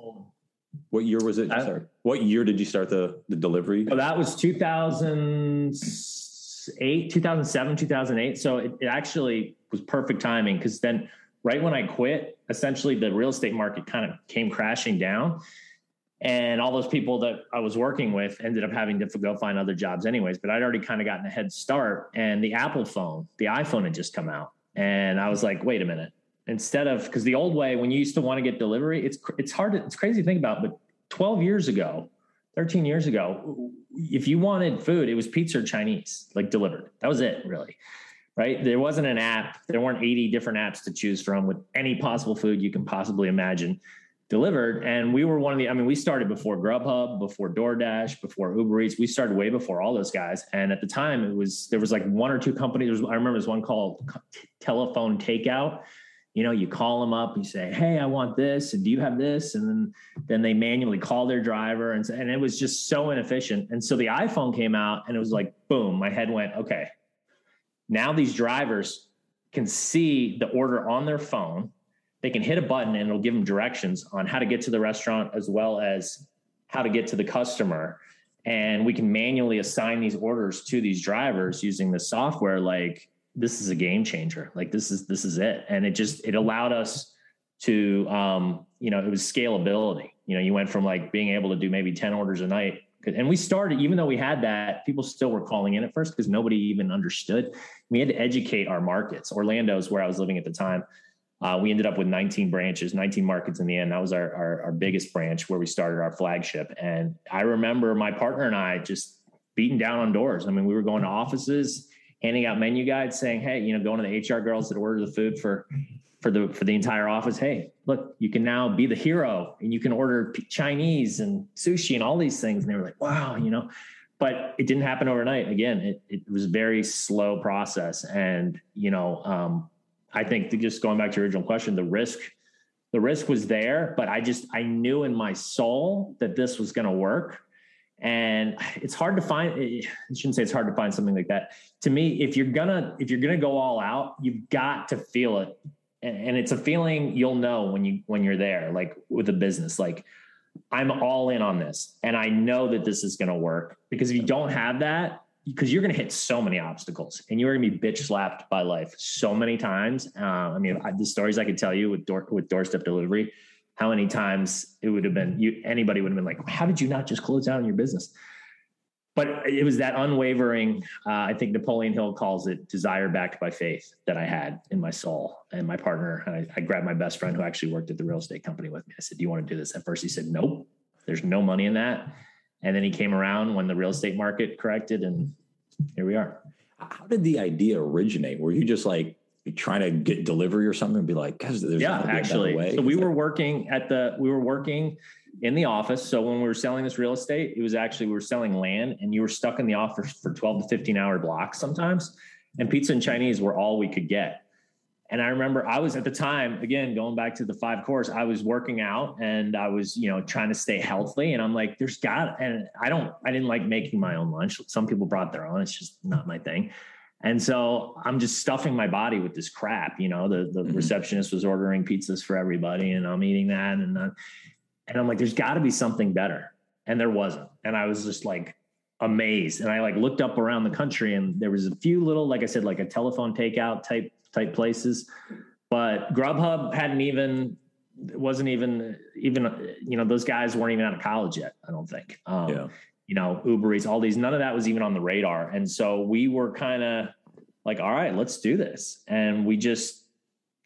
What 0.91 1.05
year 1.05 1.19
was 1.23 1.39
it? 1.39 1.51
I, 1.51 1.65
Sorry. 1.65 1.83
What 2.03 2.23
year 2.23 2.45
did 2.45 2.61
you 2.61 2.67
start 2.67 2.89
the 2.89 3.21
the 3.29 3.37
delivery? 3.37 3.87
Oh, 3.91 3.97
that 3.97 4.17
was 4.17 4.37
2008, 4.37 7.11
2007, 7.11 7.77
2008. 7.77 8.39
So 8.39 8.59
it, 8.59 8.73
it 8.81 8.87
actually 8.87 9.57
was 9.71 9.81
perfect 9.81 10.21
timing 10.21 10.59
because 10.59 10.81
then 10.81 11.09
right 11.43 11.61
when 11.63 11.75
I 11.75 11.87
quit, 11.87 12.39
essentially 12.49 12.95
the 12.95 13.13
real 13.13 13.31
estate 13.31 13.55
market 13.55 13.87
kind 13.87 14.11
of 14.11 14.19
came 14.29 14.51
crashing 14.51 14.99
down. 14.99 15.41
And 16.21 16.61
all 16.61 16.73
those 16.73 16.87
people 16.87 17.19
that 17.21 17.41
I 17.53 17.59
was 17.59 17.77
working 17.77 18.13
with 18.13 18.41
ended 18.41 18.63
up 18.63 18.71
having 18.71 19.01
to 19.01 19.07
go 19.19 19.37
find 19.37 19.59
other 19.59 19.75
jobs 19.75 20.07
anyways. 20.07 20.39
But 20.39 20.51
I'd 20.51 20.63
already 20.63 20.79
kind 20.79 21.01
of 21.01 21.05
gotten 21.05 21.27
a 21.27 21.31
head 21.31 21.53
start. 21.53 22.13
And 22.15 22.45
the 22.45 22.55
Apple 22.55 22.85
phone, 22.85 23.27
the 23.39 23.47
iPhone 23.47 23.83
had 23.83 23.95
just 23.95 24.15
come 24.15 24.29
out. 24.29 24.53
And 24.77 25.21
I 25.21 25.31
was 25.31 25.43
like, 25.43 25.65
wait 25.65 25.83
a 25.83 25.85
minute. 25.85 26.13
Instead 26.47 26.87
of 26.87 27.05
because 27.05 27.23
the 27.25 27.35
old 27.35 27.55
way, 27.55 27.77
when 27.77 27.91
you 27.91 27.99
used 27.99 28.15
to 28.15 28.21
want 28.21 28.39
to 28.39 28.43
get 28.43 28.59
delivery, 28.59 29.05
it's 29.05 29.19
it's 29.39 29.53
hard 29.53 29.73
to, 29.73 29.85
it's 29.85 29.97
crazy 29.97 30.23
to 30.23 30.27
think 30.27 30.39
about. 30.39 30.63
But 30.63 30.77
12 31.11 31.43
years 31.43 31.69
ago, 31.69 32.09
13 32.57 32.85
years 32.85 33.07
ago, 33.07 33.71
if 33.95 34.27
you 34.27 34.39
wanted 34.39 34.83
food, 34.83 35.09
it 35.09 35.15
was 35.15 35.29
pizza 35.29 35.59
or 35.59 35.63
Chinese, 35.63 36.29
like 36.35 36.51
delivered. 36.51 36.91
That 37.01 37.09
was 37.09 37.21
it, 37.21 37.45
really 37.47 37.77
right? 38.37 38.65
There 38.65 38.79
wasn't 38.79 39.07
an 39.07 39.19
app. 39.19 39.59
There 39.69 39.81
weren't 39.81 40.03
80 40.03 40.31
different 40.31 40.59
apps 40.59 40.83
to 40.85 40.93
choose 40.93 41.21
from 41.23 41.47
with 41.47 41.59
any 41.75 41.97
possible 41.97 42.35
food 42.35 42.63
you 42.63 42.71
can 42.71 42.85
possibly 42.85 43.29
imagine 43.29 43.81
delivered. 44.33 44.83
And 44.87 45.13
we 45.13 45.27
were 45.27 45.39
one 45.39 45.53
of 45.53 45.59
the, 45.59 45.69
I 45.69 45.75
mean, 45.75 45.85
we 45.85 45.95
started 45.95 46.27
before 46.27 46.57
Grubhub, 46.57 47.19
before 47.19 47.53
DoorDash, 47.53 48.23
before 48.23 48.57
Uber 48.57 48.81
Eats. 48.81 48.99
We 48.99 49.07
started 49.07 49.37
way 49.37 49.51
before 49.51 49.83
all 49.83 49.93
those 49.93 50.11
guys. 50.11 50.47
And 50.55 50.73
at 50.73 50.81
the 50.81 50.87
time, 50.87 51.23
it 51.23 51.35
was, 51.35 51.69
there 51.69 51.79
was 51.79 51.93
like 51.93 52.07
one 52.07 52.31
or 52.31 52.39
two 52.39 52.55
companies. 52.55 52.91
Was, 52.91 53.03
I 53.03 53.13
remember 53.13 53.33
there's 53.33 53.47
one 53.47 53.61
called 53.61 54.11
Telephone 54.61 55.19
Takeout. 55.19 55.83
You 56.35 56.43
know, 56.43 56.51
you 56.51 56.67
call 56.67 57.01
them 57.01 57.13
up, 57.13 57.37
you 57.37 57.45
say, 57.45 57.73
Hey, 57.73 57.99
I 57.99 58.07
want 58.07 58.37
this. 58.37 58.73
And 58.73 58.83
do 58.83 58.91
you 58.91 59.01
have 59.01 59.19
this? 59.19 59.55
And 59.55 59.69
then, 59.69 59.95
then 60.27 60.43
they 60.43 60.55
manually 60.55 60.99
call 60.99 61.27
their 61.27 61.43
driver. 61.43 61.93
And, 61.93 62.09
and 62.09 62.31
it 62.31 62.41
was 62.41 62.59
just 62.59 62.89
so 62.89 63.11
inefficient. 63.11 63.71
And 63.71 63.85
so 63.85 63.97
the 63.97 64.07
iPhone 64.07 64.55
came 64.55 64.75
out 64.75 65.05
and 65.09 65.17
it 65.17 65.21
was 65.21 65.31
like, 65.31 65.53
boom, 65.69 65.97
my 65.97 66.09
head 66.09 66.31
went, 66.31 66.55
okay, 66.55 66.89
now 67.89 68.13
these 68.13 68.35
drivers 68.35 69.09
can 69.53 69.67
see 69.67 70.39
the 70.39 70.49
order 70.49 70.89
on 70.89 71.05
their 71.05 71.19
phone. 71.19 71.71
They 72.23 72.31
can 72.31 72.43
hit 72.43 72.57
a 72.57 72.63
button 72.63 72.95
and 72.97 73.09
it'll 73.09 73.21
give 73.21 73.35
them 73.35 73.45
directions 73.45 74.07
on 74.13 74.27
how 74.27 74.39
to 74.39 74.47
get 74.47 74.63
to 74.63 74.71
the 74.71 74.81
restaurant 74.81 75.33
as 75.35 75.51
well 75.51 75.81
as 75.81 76.27
how 76.69 76.83
to 76.83 76.89
get 76.89 77.07
to 77.09 77.17
the 77.17 77.25
customer. 77.25 78.01
And 78.47 78.87
we 78.87 78.95
can 78.95 79.13
manually 79.13 79.59
assign 79.59 80.01
these 80.01 80.17
orders 80.17 80.65
to 80.65 80.81
these 80.81 81.03
drivers 81.03 81.63
using 81.63 81.91
the 81.91 82.01
software. 82.01 82.59
Like 82.59 83.09
this 83.35 83.61
is 83.61 83.69
a 83.69 83.75
game 83.75 84.05
changer. 84.05 84.51
Like 84.55 84.71
this 84.71 84.91
is 84.91 85.07
this 85.07 85.25
is 85.25 85.39
it. 85.39 85.65
And 85.69 85.87
it 85.87 85.93
just 85.93 86.27
it 86.27 86.35
allowed 86.35 86.73
us 86.73 87.15
to 87.63 88.09
um, 88.09 88.67
you 88.79 88.91
know, 88.91 88.99
it 88.99 89.11
was 89.11 89.23
scalability. 89.23 90.11
You 90.27 90.37
know, 90.37 90.43
you 90.43 90.53
went 90.53 90.69
from 90.69 90.85
like 90.85 91.13
being 91.13 91.31
able 91.31 91.51
to 91.51 91.57
do 91.57 91.71
maybe 91.71 91.93
10 91.93 92.13
orders 92.13 92.41
a 92.41 92.47
night 92.47 92.83
and 93.07 93.29
we 93.29 93.37
started 93.37 93.81
even 93.81 93.97
though 93.97 94.07
we 94.07 94.17
had 94.17 94.43
that 94.43 94.85
people 94.87 95.03
still 95.03 95.31
were 95.31 95.41
calling 95.41 95.75
in 95.75 95.85
at 95.85 95.93
first 95.93 96.13
because 96.13 96.29
nobody 96.29 96.57
even 96.57 96.91
understood 96.91 97.55
we 97.91 97.99
had 97.99 98.09
to 98.09 98.15
educate 98.15 98.69
our 98.69 98.81
markets 98.81 99.33
orlando's 99.33 99.91
where 99.91 100.03
i 100.03 100.07
was 100.07 100.19
living 100.19 100.39
at 100.39 100.45
the 100.45 100.53
time 100.53 100.85
uh, 101.41 101.59
we 101.61 101.73
ended 101.73 101.87
up 101.87 101.99
with 101.99 102.07
19 102.07 102.51
branches 102.51 102.95
19 102.95 103.25
markets 103.25 103.61
in 103.61 103.67
the 103.67 103.77
end 103.77 103.93
that 103.93 104.01
was 104.01 104.13
our, 104.13 104.35
our, 104.35 104.63
our 104.65 104.73
biggest 104.73 105.13
branch 105.13 105.49
where 105.49 105.59
we 105.59 105.67
started 105.67 106.01
our 106.01 106.13
flagship 106.13 106.73
and 106.81 107.15
i 107.31 107.43
remember 107.43 107.95
my 107.95 108.11
partner 108.11 108.45
and 108.45 108.57
i 108.57 108.79
just 108.79 109.21
beating 109.57 109.79
down 109.79 109.99
on 109.99 110.13
doors 110.13 110.47
i 110.47 110.51
mean 110.51 110.65
we 110.65 110.75
were 110.75 110.83
going 110.83 111.03
to 111.03 111.09
offices 111.09 111.89
handing 112.23 112.47
out 112.47 112.59
menu 112.59 112.85
guides 112.85 113.19
saying 113.19 113.41
hey 113.41 113.61
you 113.61 113.77
know 113.77 113.83
going 113.83 114.03
to 114.03 114.09
the 114.09 114.35
hr 114.35 114.41
girls 114.41 114.69
that 114.69 114.77
order 114.77 115.05
the 115.05 115.11
food 115.11 115.39
for 115.39 115.67
for 116.23 116.31
the 116.31 116.49
for 116.49 116.65
the 116.65 116.75
entire 116.75 117.09
office. 117.09 117.37
Hey 117.37 117.73
look 117.85 118.15
you 118.21 118.31
can 118.31 118.45
now 118.45 118.69
be 118.69 118.87
the 118.87 118.95
hero 118.95 119.57
and 119.61 119.75
you 119.75 119.81
can 119.81 119.93
order 119.93 120.33
chinese 120.49 121.21
and 121.21 121.47
sushi 121.57 121.95
and 121.95 122.03
all 122.03 122.17
these 122.17 122.41
things. 122.41 122.65
And 122.65 122.73
they 122.73 122.77
were 122.77 122.85
like 122.85 123.01
wow 123.01 123.37
you 123.37 123.51
know? 123.51 123.69
But 124.19 124.55
it 124.57 124.69
didn't 124.69 124.85
happen 124.85 125.09
overnight. 125.09 125.49
Again 125.49 125.79
it, 125.81 126.03
it 126.09 126.31
was 126.31 126.45
a 126.45 126.49
very 126.49 126.85
slow 126.85 127.41
process. 127.41 128.05
And 128.05 128.61
you 128.75 128.93
know 128.93 129.23
um, 129.25 129.69
i 130.15 130.23
think 130.23 130.51
just 130.61 130.81
going 130.81 130.97
back 130.97 131.11
to 131.11 131.17
your 131.17 131.25
original 131.25 131.43
question 131.43 131.75
the 131.75 131.83
risk 131.83 132.21
the 132.93 133.01
risk 133.01 133.29
was 133.29 133.47
there 133.47 133.95
but 133.97 134.09
i 134.09 134.21
just 134.21 134.47
i 134.53 134.63
knew 134.63 135.05
in 135.05 135.15
my 135.15 135.33
soul 135.33 136.15
that 136.21 136.37
this 136.37 136.59
was 136.59 136.71
going 136.71 136.87
to 136.87 136.93
work 136.93 137.41
and 138.03 138.57
it's 138.75 138.95
hard 138.95 139.17
to 139.17 139.23
find 139.23 139.55
i 139.55 140.15
shouldn't 140.15 140.35
say 140.35 140.43
it's 140.43 140.53
hard 140.53 140.67
to 140.67 140.75
find 140.75 140.93
something 140.93 141.15
like 141.15 141.29
that. 141.29 141.53
To 141.83 141.91
me 141.91 142.23
if 142.23 142.37
you're 142.37 142.47
gonna 142.47 142.97
if 142.99 143.11
you're 143.11 143.21
gonna 143.21 143.37
go 143.37 143.57
all 143.57 143.81
out 143.81 144.17
you've 144.21 144.49
got 144.51 144.89
to 144.89 144.99
feel 144.99 145.39
it. 145.39 145.59
And 146.05 146.37
it's 146.37 146.51
a 146.51 146.57
feeling 146.57 147.17
you'll 147.17 147.37
know 147.37 147.71
when 147.71 147.85
you 147.85 148.03
when 148.07 148.25
you're 148.25 148.37
there 148.37 148.73
like 148.73 148.97
with 149.09 149.29
a 149.29 149.33
business. 149.33 149.79
Like 149.79 150.05
i'm 150.71 150.91
all 150.91 151.31
in 151.31 151.41
on 151.41 151.59
this 151.59 151.97
and 152.03 152.15
i 152.15 152.29
know 152.29 152.69
that 152.69 152.85
this 152.85 153.05
is 153.05 153.17
to 153.29 153.35
work 153.35 153.79
because 153.89 154.11
if 154.11 154.17
you 154.17 154.23
don't 154.23 154.51
have 154.51 154.81
that 154.81 155.23
because 155.47 155.73
you're 155.73 155.81
to 155.95 155.97
hit 155.97 156.13
so 156.13 156.43
many 156.43 156.59
obstacles 156.59 157.23
and 157.31 157.41
you're 157.41 157.55
to 157.55 157.71
be 157.71 157.79
bitch 157.79 157.99
slapped 157.99 158.49
by 158.49 158.63
life 158.63 158.95
so 158.97 159.35
many 159.35 159.57
times. 159.57 160.09
Uh, 160.15 160.25
i 160.25 160.59
mean 160.59 160.79
I, 160.85 160.93
the 160.93 161.07
stories 161.07 161.39
i 161.39 161.45
could 161.45 161.57
tell 161.57 161.73
you 161.73 161.89
with 161.89 162.05
door 162.05 162.27
with 162.31 162.49
doorstep 162.49 162.85
delivery 162.85 163.33
how 163.75 163.91
many 163.91 164.07
times 164.07 164.77
it 164.83 164.89
would 164.89 165.05
have 165.05 165.15
been 165.15 165.39
you 165.39 165.61
anybody 165.65 166.01
would 166.01 166.13
have 166.13 166.17
been 166.17 166.25
like 166.25 166.49
how 166.49 166.67
did 166.67 166.81
you 166.81 166.89
not 166.89 167.07
just 167.07 167.23
close 167.23 167.47
down 167.47 167.65
your 167.65 167.75
business? 167.75 168.13
But 169.15 169.47
it 169.47 169.63
was 169.63 169.77
that 169.77 169.95
unwavering 169.95 170.83
uh, 171.07 171.11
i 171.11 171.35
think 171.35 171.53
napoleon 171.53 171.93
hill 171.93 172.15
calls 172.15 172.47
it 172.47 172.67
desire 172.69 173.09
backed 173.11 173.39
by 173.41 173.51
faith 173.51 173.93
that 174.07 174.17
i 174.17 174.25
had 174.25 174.61
in 174.71 174.81
my 174.81 174.91
soul 174.91 175.43
and 175.53 175.67
my 175.67 175.77
partner. 175.77 176.25
I, 176.27 176.47
I, 176.57 176.61
grabbed 176.65 176.87
my 176.87 176.95
best 176.95 177.19
friend 177.19 177.37
who 177.37 177.43
actually 177.43 177.73
worked 177.73 177.91
at 177.91 177.99
the 177.99 178.05
real 178.05 178.19
estate 178.19 178.43
company 178.43 178.71
with 178.71 178.87
me. 178.89 178.95
I 178.99 179.03
said 179.03 179.19
do 179.19 179.23
you 179.23 179.31
want 179.31 179.47
to 179.47 179.55
do 179.55 179.59
this? 179.59 179.77
At 179.77 179.85
first 179.85 180.03
he 180.03 180.09
said 180.09 180.27
nope. 180.27 180.67
There's 181.07 181.25
no 181.25 181.43
money 181.43 181.67
in 181.67 181.75
that. 181.75 182.15
And 182.63 182.75
then 182.75 182.83
he 182.83 182.91
came 182.91 183.13
around 183.13 183.55
when 183.55 183.67
the 183.67 183.75
real 183.75 183.91
estate 183.91 184.17
market 184.17 184.59
corrected 184.59 185.03
and 185.03 185.35
here 185.97 186.07
we 186.07 186.17
are. 186.17 186.41
How 186.79 187.07
did 187.07 187.23
the 187.23 187.39
idea 187.39 187.81
originate? 187.81 188.41
Were 188.41 188.53
you 188.53 188.65
just 188.65 188.87
like 188.87 189.17
trying 189.57 189.81
to 189.81 189.91
get 189.91 190.25
delivery 190.25 190.67
or 190.67 190.73
something 190.73 190.99
and 190.99 191.07
be 191.07 191.15
like 191.15 191.37
guys 191.39 191.61
there's 191.61 191.83
yeah 191.83 192.01
actually 192.09 192.77
so 192.77 192.81
we 192.81 192.95
were 192.95 193.11
working 193.11 193.69
at 193.71 193.89
the 193.89 194.15
we 194.19 194.31
were 194.31 194.41
working 194.41 194.97
in 195.41 195.55
the 195.55 195.65
office. 195.65 196.05
So 196.05 196.21
when 196.21 196.41
we 196.41 196.47
were 196.47 196.55
selling 196.55 196.85
this 196.85 196.99
real 196.99 197.13
estate, 197.13 197.55
it 197.57 197.63
was 197.63 197.75
actually 197.75 198.07
we 198.07 198.13
were 198.13 198.21
selling 198.21 198.55
land 198.55 198.99
and 199.01 199.15
you 199.15 199.23
were 199.23 199.29
stuck 199.29 199.59
in 199.59 199.67
the 199.67 199.75
office 199.75 200.13
for 200.13 200.35
12 200.35 200.63
to 200.63 200.69
15 200.69 200.97
hour 200.97 201.19
blocks 201.19 201.59
sometimes. 201.59 202.17
And 202.59 202.69
pizza 202.69 202.93
and 202.93 203.03
Chinese 203.03 203.41
were 203.41 203.57
all 203.57 203.79
we 203.79 203.89
could 203.89 204.09
get. 204.09 204.43
And 205.11 205.21
I 205.21 205.29
remember 205.29 205.67
I 205.67 205.79
was 205.79 205.95
at 205.97 206.05
the 206.05 206.11
time, 206.11 206.63
again, 206.63 206.95
going 206.95 207.15
back 207.15 207.35
to 207.37 207.45
the 207.45 207.53
five 207.55 207.85
cores, 207.85 208.09
I 208.09 208.25
was 208.25 208.43
working 208.43 208.81
out 208.81 209.17
and 209.21 209.57
I 209.57 209.69
was, 209.69 209.95
you 209.97 210.09
know, 210.09 210.23
trying 210.23 210.49
to 210.49 210.55
stay 210.55 210.79
healthy. 210.79 211.35
And 211.35 211.43
I'm 211.43 211.53
like, 211.53 211.79
there's 211.79 211.99
got, 211.99 212.41
and 212.41 212.67
I 212.81 212.89
don't, 212.89 213.13
I 213.25 213.31
didn't 213.31 213.49
like 213.49 213.63
making 213.63 214.01
my 214.01 214.15
own 214.17 214.31
lunch. 214.31 214.59
Some 214.69 214.87
people 214.87 215.07
brought 215.07 215.33
their 215.33 215.47
own. 215.47 215.61
It's 215.61 215.79
just 215.79 215.99
not 216.03 216.27
my 216.27 216.39
thing. 216.39 216.71
And 217.25 217.41
so 217.41 218.01
I'm 218.05 218.19
just 218.19 218.39
stuffing 218.39 218.75
my 218.75 218.87
body 218.87 219.21
with 219.21 219.35
this 219.35 219.49
crap. 219.49 220.01
You 220.01 220.09
know, 220.09 220.29
the, 220.29 220.51
the 220.53 220.63
mm-hmm. 220.63 220.77
receptionist 220.77 221.33
was 221.33 221.45
ordering 221.45 221.85
pizzas 221.85 222.23
for 222.23 222.37
everybody 222.37 222.93
and 222.93 223.07
I'm 223.07 223.23
eating 223.23 223.49
that. 223.49 223.75
And, 223.75 223.97
uh, 223.97 224.11
and 224.89 224.99
I'm 224.99 225.07
like, 225.07 225.19
there's 225.19 225.35
got 225.35 225.55
to 225.55 225.61
be 225.61 225.71
something 225.71 226.13
better. 226.13 226.53
And 226.87 226.99
there 226.99 227.11
wasn't. 227.11 227.49
And 227.65 227.77
I 227.77 227.87
was 227.87 228.05
just 228.05 228.25
like 228.25 228.57
amazed. 229.01 229.61
And 229.61 229.71
I 229.71 229.81
like 229.81 229.95
looked 229.95 230.21
up 230.21 230.39
around 230.39 230.65
the 230.65 230.71
country 230.71 231.15
and 231.15 231.39
there 231.39 231.51
was 231.51 231.67
a 231.67 231.77
few 231.77 232.05
little, 232.05 232.27
like 232.27 232.43
I 232.43 232.47
said, 232.47 232.65
like 232.65 232.81
a 232.81 232.85
telephone 232.85 233.35
takeout 233.35 233.83
type 233.85 234.13
type 234.33 234.53
places. 234.53 235.09
But 235.71 236.13
Grubhub 236.15 236.75
hadn't 236.75 237.01
even 237.01 237.57
wasn't 237.97 238.49
even 238.49 238.97
even 239.17 239.75
you 239.83 239.97
know 239.97 240.05
those 240.05 240.25
guys 240.25 240.57
weren't 240.57 240.73
even 240.73 240.85
out 240.85 240.95
of 240.95 241.01
college 241.01 241.37
yet. 241.37 241.55
I 241.67 241.71
don't 241.71 241.87
think. 241.87 242.19
Um, 242.27 242.49
yeah. 242.49 242.67
You 243.13 243.17
know, 243.17 243.43
Uber 243.45 243.75
Eats, 243.75 243.85
all 243.85 244.01
these, 244.01 244.17
none 244.17 244.33
of 244.33 244.41
that 244.41 244.55
was 244.55 244.67
even 244.67 244.81
on 244.81 244.95
the 244.95 245.01
radar. 245.03 245.51
And 245.51 245.71
so 245.71 246.01
we 246.01 246.29
were 246.29 246.51
kind 246.51 246.83
of 246.83 247.09
like, 247.63 247.79
all 247.79 247.93
right, 247.93 248.17
let's 248.17 248.39
do 248.39 248.57
this. 248.57 249.03
And 249.07 249.45
we 249.45 249.59
just 249.59 250.05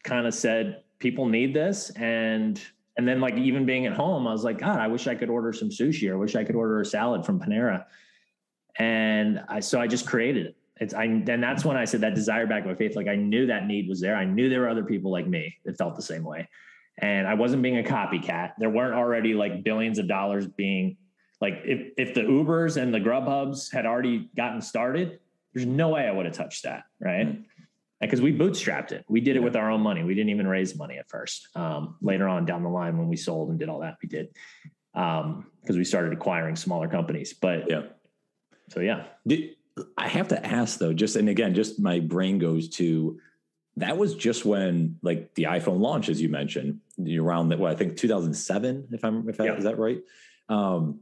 kind 0.05 0.25
of 0.25 0.33
said, 0.33 0.83
people 0.97 1.25
need 1.27 1.53
this, 1.53 1.89
and 1.89 2.57
and 2.95 3.05
then 3.05 3.19
like 3.19 3.35
even 3.35 3.65
being 3.65 3.85
at 3.85 3.91
home, 3.91 4.25
I 4.25 4.31
was 4.31 4.45
like, 4.45 4.59
God, 4.59 4.79
I 4.79 4.87
wish 4.87 5.07
I 5.07 5.15
could 5.15 5.29
order 5.29 5.51
some 5.51 5.67
sushi 5.67 6.09
or 6.09 6.13
I 6.13 6.17
wish 6.17 6.37
I 6.37 6.45
could 6.45 6.55
order 6.55 6.79
a 6.79 6.85
salad 6.85 7.25
from 7.25 7.37
Panera. 7.37 7.83
And 8.79 9.43
I, 9.49 9.59
so 9.59 9.81
I 9.81 9.87
just 9.87 10.07
created 10.07 10.45
it. 10.45 10.55
It's, 10.77 10.93
I, 10.93 11.03
and 11.03 11.43
that's 11.43 11.65
when 11.65 11.75
I 11.75 11.83
said 11.83 11.99
that 11.99 12.15
desire 12.15 12.47
back 12.47 12.61
of 12.61 12.69
my 12.69 12.75
faith. 12.75 12.95
Like 12.95 13.09
I 13.09 13.15
knew 13.17 13.47
that 13.47 13.67
need 13.67 13.89
was 13.89 13.99
there. 13.99 14.15
I 14.15 14.23
knew 14.23 14.49
there 14.49 14.61
were 14.61 14.69
other 14.69 14.85
people 14.85 15.11
like 15.11 15.27
me 15.27 15.57
that 15.65 15.77
felt 15.77 15.97
the 15.97 16.01
same 16.01 16.23
way. 16.23 16.47
And 16.99 17.27
I 17.27 17.33
wasn't 17.33 17.61
being 17.61 17.77
a 17.77 17.83
copycat. 17.83 18.53
There 18.57 18.69
weren't 18.69 18.95
already 18.95 19.33
like 19.33 19.65
billions 19.65 19.99
of 19.99 20.07
dollars 20.07 20.47
being 20.47 20.95
like, 21.39 21.61
if, 21.65 21.93
if 21.97 22.13
the 22.13 22.21
Ubers 22.21 22.81
and 22.81 22.93
the 22.93 22.99
Grubhubs 22.99 23.71
had 23.71 23.85
already 23.85 24.29
gotten 24.35 24.61
started, 24.61 25.19
there's 25.53 25.65
no 25.65 25.89
way 25.89 26.07
I 26.07 26.11
would 26.11 26.25
have 26.25 26.35
touched 26.35 26.63
that. 26.63 26.83
Right. 26.99 27.27
Mm-hmm. 27.27 27.41
because 28.01 28.21
we 28.21 28.31
bootstrapped 28.33 28.91
it. 28.91 29.05
We 29.07 29.21
did 29.21 29.35
it 29.35 29.43
with 29.43 29.55
our 29.55 29.71
own 29.71 29.81
money. 29.81 30.03
We 30.03 30.13
didn't 30.15 30.29
even 30.29 30.47
raise 30.47 30.75
money 30.75 30.97
at 30.97 31.09
first. 31.09 31.47
Um, 31.55 31.95
later 32.01 32.27
on 32.27 32.45
down 32.45 32.63
the 32.63 32.69
line, 32.69 32.97
when 32.97 33.07
we 33.07 33.17
sold 33.17 33.49
and 33.49 33.57
did 33.59 33.69
all 33.69 33.79
that, 33.79 33.97
we 34.01 34.09
did 34.09 34.29
because 34.93 35.25
um, 35.25 35.45
we 35.67 35.83
started 35.83 36.11
acquiring 36.11 36.55
smaller 36.55 36.87
companies. 36.87 37.33
But 37.33 37.69
yeah, 37.69 37.83
so 38.69 38.79
yeah. 38.79 39.05
Did, 39.25 39.55
I 39.97 40.07
have 40.07 40.29
to 40.29 40.45
ask 40.45 40.79
though, 40.79 40.93
just 40.93 41.15
and 41.15 41.29
again, 41.29 41.53
just 41.53 41.79
my 41.79 41.99
brain 41.99 42.39
goes 42.39 42.69
to 42.69 43.19
that 43.77 43.95
was 43.95 44.15
just 44.15 44.43
when 44.43 44.97
like 45.03 45.33
the 45.35 45.43
iPhone 45.43 45.79
launch, 45.79 46.09
as 46.09 46.19
you 46.19 46.29
mentioned, 46.29 46.79
around 46.99 47.49
that. 47.49 47.59
Well, 47.59 47.71
I 47.71 47.75
think 47.75 47.95
2007, 47.95 48.87
if 48.91 49.05
I'm 49.05 49.29
if 49.29 49.39
I, 49.39 49.45
is 49.49 49.65
that 49.65 49.77
right? 49.77 49.99
Um, 50.49 51.01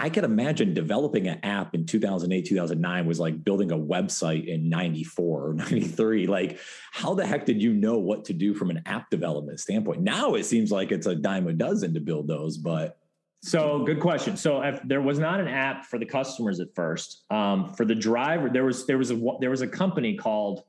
I 0.00 0.08
could 0.08 0.24
imagine 0.24 0.72
developing 0.72 1.28
an 1.28 1.40
app 1.42 1.74
in 1.74 1.84
2008, 1.84 2.46
2009 2.46 3.06
was 3.06 3.20
like 3.20 3.44
building 3.44 3.70
a 3.70 3.76
website 3.76 4.46
in 4.46 4.70
94 4.70 5.48
or 5.48 5.54
93. 5.54 6.26
Like, 6.26 6.58
how 6.90 7.14
the 7.14 7.26
heck 7.26 7.44
did 7.44 7.62
you 7.62 7.74
know 7.74 7.98
what 7.98 8.24
to 8.24 8.32
do 8.32 8.54
from 8.54 8.70
an 8.70 8.82
app 8.86 9.10
development 9.10 9.60
standpoint? 9.60 10.00
Now 10.00 10.34
it 10.34 10.44
seems 10.44 10.72
like 10.72 10.90
it's 10.90 11.06
a 11.06 11.14
dime 11.14 11.46
a 11.48 11.52
dozen 11.52 11.92
to 11.94 12.00
build 12.00 12.28
those, 12.28 12.56
but. 12.56 12.96
So 13.42 13.84
good 13.84 14.00
question. 14.00 14.36
So 14.38 14.62
if 14.62 14.80
there 14.84 15.02
was 15.02 15.18
not 15.18 15.38
an 15.38 15.48
app 15.48 15.84
for 15.84 15.98
the 15.98 16.06
customers 16.06 16.60
at 16.60 16.74
first, 16.74 17.24
um, 17.30 17.72
for 17.74 17.84
the 17.84 17.94
driver, 17.94 18.48
there 18.50 18.64
was 18.64 18.86
there 18.86 18.98
was 18.98 19.10
a 19.10 19.20
there 19.40 19.48
was 19.48 19.62
a 19.62 19.68
company 19.68 20.14
called 20.14 20.62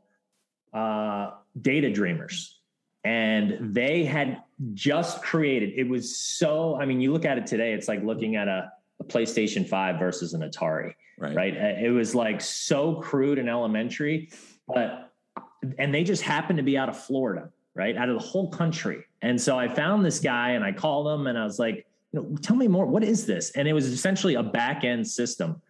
uh, 0.74 1.32
Data 1.62 1.92
Dreamers, 1.92 2.62
and 3.04 3.74
they 3.76 4.06
had 4.06 4.42
just 4.74 5.22
created. 5.22 5.74
It 5.76 5.90
was 5.90 6.18
so. 6.18 6.78
I 6.80 6.86
mean, 6.86 7.02
you 7.02 7.12
look 7.12 7.26
at 7.26 7.38
it 7.38 7.46
today, 7.46 7.74
it's 7.74 7.90
like 7.90 8.02
looking 8.04 8.38
at 8.38 8.48
a 8.48 8.72
a 9.02 9.04
PlayStation 9.04 9.68
5 9.68 10.00
versus 10.00 10.34
an 10.34 10.42
Atari. 10.42 10.94
Right. 11.18 11.36
right. 11.36 11.58
Uh, 11.58 11.86
it 11.86 11.90
was 11.90 12.16
like 12.16 12.40
so 12.40 12.96
crude 12.96 13.38
and 13.38 13.50
elementary, 13.50 14.32
but, 14.68 15.12
and 15.78 15.94
they 15.94 16.04
just 16.04 16.22
happened 16.22 16.58
to 16.58 16.64
be 16.64 16.78
out 16.78 16.88
of 16.88 16.98
Florida, 16.98 17.50
right? 17.76 17.98
Out 17.98 18.10
of 18.10 18.16
the 18.16 18.26
whole 18.26 18.50
country. 18.50 19.04
And 19.22 19.40
so 19.40 19.58
I 19.58 19.68
found 19.68 20.06
this 20.06 20.20
guy 20.20 20.52
and 20.52 20.64
I 20.64 20.72
called 20.72 21.08
him 21.08 21.28
and 21.28 21.38
I 21.38 21.44
was 21.44 21.60
like, 21.60 21.86
you 22.12 22.22
know, 22.22 22.38
tell 22.42 22.56
me 22.56 22.68
more. 22.68 22.86
What 22.86 23.04
is 23.04 23.26
this? 23.26 23.52
And 23.52 23.68
it 23.68 23.74
was 23.74 23.88
essentially 23.88 24.36
a 24.36 24.44
back 24.44 24.84
end 24.84 25.08
system 25.08 25.62